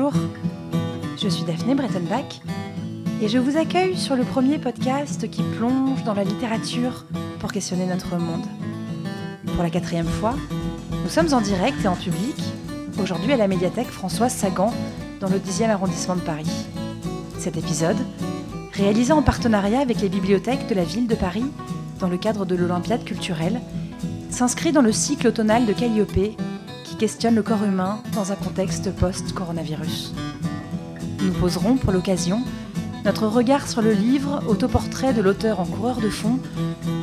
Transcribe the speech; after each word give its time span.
Bonjour, 0.00 0.12
je 1.20 1.28
suis 1.28 1.42
Daphné 1.42 1.74
Brettenbach 1.74 2.40
et 3.20 3.26
je 3.26 3.36
vous 3.36 3.56
accueille 3.56 3.96
sur 3.96 4.14
le 4.14 4.22
premier 4.22 4.58
podcast 4.58 5.28
qui 5.28 5.42
plonge 5.42 6.04
dans 6.04 6.14
la 6.14 6.22
littérature 6.22 7.04
pour 7.40 7.50
questionner 7.50 7.84
notre 7.84 8.16
monde. 8.16 8.44
Pour 9.54 9.64
la 9.64 9.70
quatrième 9.70 10.06
fois, 10.06 10.36
nous 10.92 11.08
sommes 11.08 11.34
en 11.34 11.40
direct 11.40 11.84
et 11.84 11.88
en 11.88 11.96
public, 11.96 12.36
aujourd'hui 13.02 13.32
à 13.32 13.36
la 13.36 13.48
médiathèque 13.48 13.88
Françoise 13.88 14.32
Sagan, 14.32 14.72
dans 15.18 15.28
le 15.28 15.38
10e 15.38 15.68
arrondissement 15.70 16.14
de 16.14 16.20
Paris. 16.20 16.68
Cet 17.40 17.56
épisode, 17.56 17.98
réalisé 18.74 19.12
en 19.12 19.22
partenariat 19.22 19.80
avec 19.80 20.00
les 20.00 20.08
bibliothèques 20.08 20.68
de 20.68 20.76
la 20.76 20.84
ville 20.84 21.08
de 21.08 21.16
Paris 21.16 21.46
dans 21.98 22.08
le 22.08 22.18
cadre 22.18 22.46
de 22.46 22.54
l'Olympiade 22.54 23.02
culturelle, 23.02 23.60
s'inscrit 24.30 24.70
dans 24.70 24.82
le 24.82 24.92
cycle 24.92 25.26
automnal 25.26 25.66
de 25.66 25.72
Calliope 25.72 26.36
questionne 26.98 27.36
le 27.36 27.42
corps 27.42 27.62
humain 27.62 28.02
dans 28.14 28.32
un 28.32 28.34
contexte 28.34 28.92
post-coronavirus. 28.92 30.14
Nous 31.22 31.32
poserons 31.32 31.76
pour 31.76 31.92
l'occasion 31.92 32.42
notre 33.04 33.28
regard 33.28 33.68
sur 33.68 33.82
le 33.82 33.92
livre 33.92 34.42
Autoportrait 34.48 35.14
de 35.14 35.22
l'auteur 35.22 35.60
en 35.60 35.64
coureur 35.64 35.98
de 36.00 36.10
fond 36.10 36.40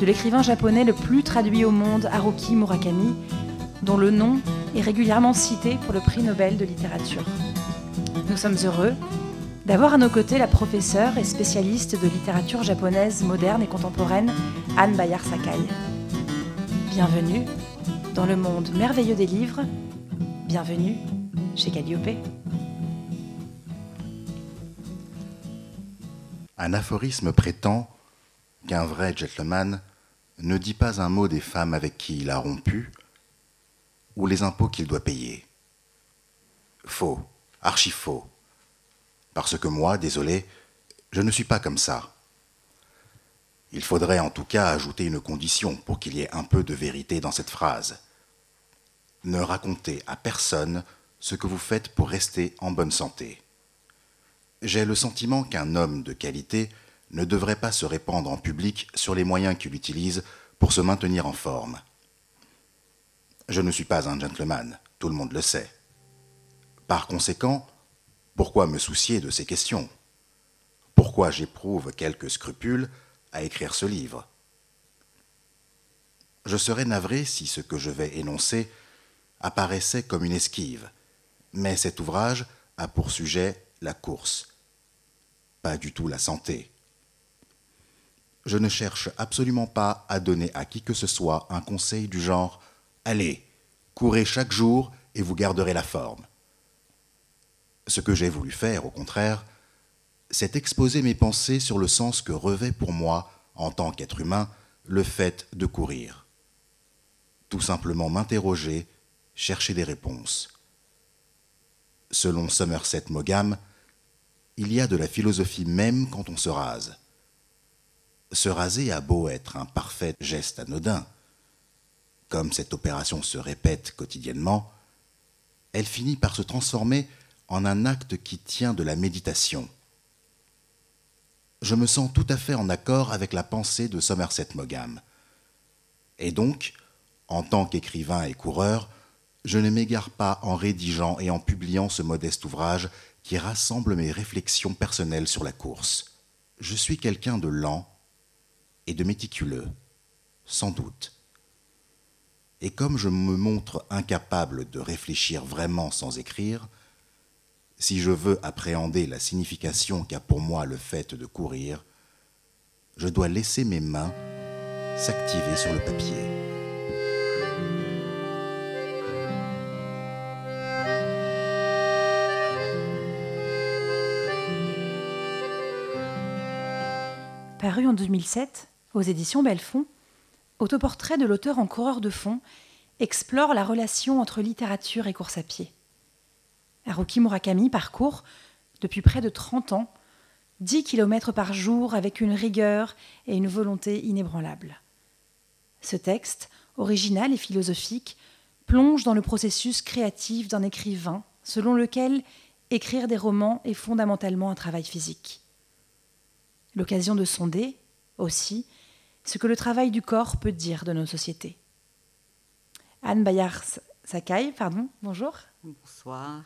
de 0.01 0.05
l'écrivain 0.05 0.41
japonais 0.41 0.83
le 0.83 0.91
plus 0.91 1.23
traduit 1.23 1.63
au 1.63 1.71
monde 1.71 2.09
Haruki 2.11 2.55
Murakami, 2.55 3.15
dont 3.83 3.95
le 3.95 4.11
nom 4.11 4.39
est 4.75 4.81
régulièrement 4.81 5.33
cité 5.33 5.77
pour 5.85 5.93
le 5.93 6.01
prix 6.01 6.21
Nobel 6.21 6.57
de 6.57 6.65
littérature. 6.65 7.23
Nous 8.29 8.37
sommes 8.37 8.57
heureux 8.65 8.93
d'avoir 9.65 9.93
à 9.93 9.97
nos 9.97 10.09
côtés 10.09 10.37
la 10.37 10.47
professeure 10.47 11.17
et 11.17 11.23
spécialiste 11.23 11.99
de 11.99 12.07
littérature 12.07 12.63
japonaise 12.63 13.23
moderne 13.23 13.63
et 13.63 13.67
contemporaine 13.67 14.31
Anne 14.77 14.97
Bayard 14.97 15.23
Sakai. 15.23 15.57
Bienvenue 16.91 17.45
dans 18.13 18.25
le 18.25 18.35
monde 18.35 18.69
merveilleux 18.75 19.15
des 19.15 19.25
livres. 19.25 19.61
Bienvenue 20.47 20.97
chez 21.55 21.71
Calliope. 21.71 22.23
Un 26.55 26.73
aphorisme 26.73 27.33
prétend 27.33 27.89
qu'un 28.67 28.85
vrai 28.85 29.17
gentleman 29.17 29.81
ne 30.37 30.59
dit 30.59 30.75
pas 30.75 31.01
un 31.01 31.09
mot 31.09 31.27
des 31.27 31.39
femmes 31.39 31.73
avec 31.73 31.97
qui 31.97 32.19
il 32.19 32.29
a 32.29 32.37
rompu 32.37 32.91
ou 34.15 34.27
les 34.27 34.43
impôts 34.43 34.69
qu'il 34.69 34.85
doit 34.85 35.03
payer. 35.03 35.43
Faux, 36.85 37.19
archi 37.63 37.89
faux. 37.89 38.29
Parce 39.33 39.57
que 39.57 39.67
moi, 39.67 39.97
désolé, 39.97 40.45
je 41.11 41.21
ne 41.21 41.31
suis 41.31 41.43
pas 41.43 41.59
comme 41.59 41.79
ça. 41.79 42.13
Il 43.71 43.83
faudrait 43.83 44.19
en 44.19 44.29
tout 44.29 44.45
cas 44.45 44.67
ajouter 44.67 45.05
une 45.05 45.19
condition 45.19 45.75
pour 45.75 45.99
qu'il 45.99 46.15
y 46.15 46.21
ait 46.21 46.35
un 46.35 46.43
peu 46.43 46.63
de 46.63 46.75
vérité 46.75 47.19
dans 47.19 47.31
cette 47.31 47.49
phrase. 47.49 47.99
Ne 49.25 49.39
racontez 49.39 50.03
à 50.05 50.15
personne 50.15 50.83
ce 51.19 51.33
que 51.33 51.47
vous 51.47 51.57
faites 51.57 51.89
pour 51.89 52.09
rester 52.09 52.53
en 52.59 52.69
bonne 52.69 52.91
santé. 52.91 53.41
J'ai 54.61 54.85
le 54.85 54.93
sentiment 54.93 55.43
qu'un 55.43 55.75
homme 55.75 56.03
de 56.03 56.13
qualité 56.13 56.69
ne 57.09 57.25
devrait 57.25 57.55
pas 57.55 57.71
se 57.71 57.87
répandre 57.87 58.29
en 58.29 58.37
public 58.37 58.87
sur 58.93 59.15
les 59.15 59.23
moyens 59.23 59.57
qu'il 59.57 59.73
utilise 59.73 60.23
pour 60.59 60.73
se 60.73 60.81
maintenir 60.81 61.25
en 61.25 61.33
forme. 61.33 61.81
Je 63.49 63.61
ne 63.61 63.71
suis 63.71 63.83
pas 63.83 64.07
un 64.07 64.19
gentleman, 64.19 64.77
tout 64.99 65.09
le 65.09 65.15
monde 65.15 65.33
le 65.33 65.41
sait. 65.41 65.71
Par 66.87 67.07
conséquent, 67.07 67.65
pourquoi 68.35 68.67
me 68.67 68.77
soucier 68.77 69.21
de 69.21 69.31
ces 69.31 69.45
questions? 69.47 69.89
Pourquoi 70.93 71.31
j'éprouve 71.31 71.91
quelques 71.93 72.29
scrupules 72.29 72.91
à 73.31 73.41
écrire 73.41 73.73
ce 73.73 73.87
livre? 73.87 74.27
Je 76.45 76.57
serais 76.57 76.85
navré 76.85 77.25
si 77.25 77.47
ce 77.47 77.61
que 77.61 77.79
je 77.79 77.89
vais 77.89 78.19
énoncer 78.19 78.69
apparaissait 79.45 80.01
comme 80.01 80.25
une 80.25 80.31
esquive, 80.31 80.89
mais 81.53 81.77
cet 81.77 81.99
ouvrage 81.99 82.47
a 82.77 82.87
pour 82.87 83.11
sujet 83.11 83.63
la 83.79 83.93
course, 83.93 84.47
pas 85.61 85.77
du 85.77 85.93
tout 85.93 86.07
la 86.07 86.17
santé. 86.17 86.71
Je 88.47 88.57
ne 88.57 88.69
cherche 88.69 89.09
absolument 89.17 89.67
pas 89.67 90.03
à 90.09 90.19
donner 90.19 90.49
à 90.55 90.65
qui 90.65 90.81
que 90.81 90.95
ce 90.95 91.05
soit 91.05 91.45
un 91.51 91.61
conseil 91.61 92.07
du 92.07 92.19
genre 92.19 92.59
Allez, 93.05 93.45
courez 93.93 94.25
chaque 94.25 94.51
jour 94.51 94.91
et 95.13 95.21
vous 95.21 95.35
garderez 95.35 95.73
la 95.73 95.83
forme. 95.83 96.25
Ce 97.85 98.01
que 98.01 98.15
j'ai 98.15 98.29
voulu 98.29 98.49
faire, 98.49 98.87
au 98.87 98.89
contraire, 98.89 99.45
c'est 100.31 100.55
exposer 100.55 101.03
mes 101.03 101.13
pensées 101.13 101.59
sur 101.59 101.77
le 101.77 101.87
sens 101.87 102.23
que 102.23 102.31
revêt 102.31 102.71
pour 102.71 102.93
moi, 102.93 103.31
en 103.53 103.69
tant 103.69 103.91
qu'être 103.91 104.21
humain, 104.21 104.49
le 104.85 105.03
fait 105.03 105.47
de 105.53 105.67
courir. 105.67 106.25
Tout 107.49 107.61
simplement 107.61 108.09
m'interroger, 108.09 108.87
chercher 109.35 109.73
des 109.73 109.83
réponses. 109.83 110.49
Selon 112.11 112.49
Somerset 112.49 113.05
Maugham, 113.09 113.57
il 114.57 114.71
y 114.71 114.79
a 114.79 114.87
de 114.87 114.95
la 114.95 115.07
philosophie 115.07 115.65
même 115.65 116.09
quand 116.09 116.29
on 116.29 116.37
se 116.37 116.49
rase. 116.49 116.97
Se 118.31 118.49
raser 118.49 118.91
a 118.91 119.01
beau 119.01 119.27
être 119.27 119.57
un 119.57 119.65
parfait 119.65 120.15
geste 120.19 120.59
anodin, 120.59 121.05
comme 122.29 122.53
cette 122.53 122.73
opération 122.73 123.21
se 123.21 123.37
répète 123.37 123.95
quotidiennement, 123.95 124.71
elle 125.73 125.85
finit 125.85 126.15
par 126.15 126.35
se 126.35 126.41
transformer 126.41 127.07
en 127.47 127.65
un 127.65 127.85
acte 127.85 128.17
qui 128.23 128.37
tient 128.37 128.73
de 128.73 128.83
la 128.83 128.95
méditation. 128.95 129.69
Je 131.61 131.75
me 131.75 131.85
sens 131.85 132.11
tout 132.13 132.25
à 132.29 132.37
fait 132.37 132.55
en 132.55 132.69
accord 132.69 133.11
avec 133.11 133.33
la 133.33 133.43
pensée 133.43 133.87
de 133.87 133.99
Somerset 133.99 134.49
Maugham. 134.55 135.01
Et 136.17 136.31
donc, 136.31 136.73
en 137.27 137.43
tant 137.43 137.65
qu'écrivain 137.65 138.23
et 138.23 138.33
coureur, 138.33 138.89
je 139.45 139.59
ne 139.59 139.69
m'égare 139.69 140.09
pas 140.09 140.39
en 140.41 140.55
rédigeant 140.55 141.19
et 141.19 141.29
en 141.29 141.39
publiant 141.39 141.87
ce 141.87 142.01
modeste 142.01 142.43
ouvrage 142.45 142.89
qui 143.23 143.37
rassemble 143.37 143.95
mes 143.95 144.11
réflexions 144.11 144.73
personnelles 144.73 145.27
sur 145.27 145.43
la 145.43 145.51
course. 145.51 146.13
Je 146.59 146.75
suis 146.75 146.97
quelqu'un 146.97 147.37
de 147.37 147.47
lent 147.47 147.87
et 148.87 148.95
de 148.95 149.03
méticuleux, 149.03 149.67
sans 150.45 150.71
doute. 150.71 151.13
Et 152.59 152.71
comme 152.71 152.97
je 152.97 153.09
me 153.09 153.37
montre 153.37 153.85
incapable 153.91 154.67
de 154.69 154.79
réfléchir 154.79 155.45
vraiment 155.45 155.91
sans 155.91 156.17
écrire, 156.17 156.67
si 157.77 157.99
je 157.99 158.11
veux 158.11 158.39
appréhender 158.43 159.05
la 159.05 159.19
signification 159.19 160.03
qu'a 160.03 160.19
pour 160.19 160.39
moi 160.39 160.65
le 160.65 160.77
fait 160.77 161.13
de 161.13 161.25
courir, 161.27 161.85
je 162.97 163.09
dois 163.09 163.27
laisser 163.27 163.63
mes 163.63 163.81
mains 163.81 164.13
s'activer 164.97 165.55
sur 165.55 165.73
le 165.73 165.83
papier. 165.83 166.44
Paru 177.65 177.87
en 177.87 177.93
2007 177.93 178.67
aux 178.93 179.01
éditions 179.01 179.41
Belfond, 179.41 179.87
Autoportrait 180.59 181.17
de 181.17 181.25
l'auteur 181.25 181.57
en 181.57 181.65
coureur 181.65 181.99
de 181.99 182.11
fond 182.11 182.39
explore 182.99 183.55
la 183.55 183.63
relation 183.63 184.21
entre 184.21 184.43
littérature 184.43 185.07
et 185.07 185.13
course 185.13 185.39
à 185.39 185.41
pied. 185.41 185.71
Haruki 186.85 187.19
Murakami 187.19 187.71
parcourt, 187.71 188.23
depuis 188.81 189.01
près 189.01 189.19
de 189.19 189.29
30 189.29 189.73
ans, 189.73 189.91
10 190.59 190.83
km 190.83 191.31
par 191.31 191.53
jour 191.53 191.95
avec 191.95 192.21
une 192.21 192.33
rigueur 192.33 192.95
et 193.25 193.35
une 193.35 193.47
volonté 193.47 193.99
inébranlables. 194.05 194.79
Ce 195.81 195.95
texte, 195.95 196.51
original 196.77 197.33
et 197.33 197.37
philosophique, 197.37 198.15
plonge 198.67 199.03
dans 199.03 199.15
le 199.15 199.23
processus 199.23 199.81
créatif 199.81 200.49
d'un 200.49 200.61
écrivain 200.61 201.23
selon 201.41 201.73
lequel 201.73 202.21
écrire 202.69 203.07
des 203.07 203.17
romans 203.17 203.63
est 203.65 203.73
fondamentalement 203.73 204.51
un 204.51 204.55
travail 204.55 204.83
physique. 204.83 205.41
L'occasion 206.75 207.15
de 207.15 207.25
sonder, 207.25 207.77
aussi, 208.17 208.65
ce 209.23 209.37
que 209.37 209.47
le 209.47 209.55
travail 209.55 209.91
du 209.91 210.01
corps 210.01 210.37
peut 210.37 210.51
dire 210.51 210.85
de 210.85 210.93
nos 210.93 211.05
sociétés. 211.05 211.57
Anne 213.01 213.23
Bayard 213.23 213.63
Sakai, 214.03 214.51
pardon, 214.51 214.87
bonjour. 215.01 215.33
Bonsoir. 215.63 216.43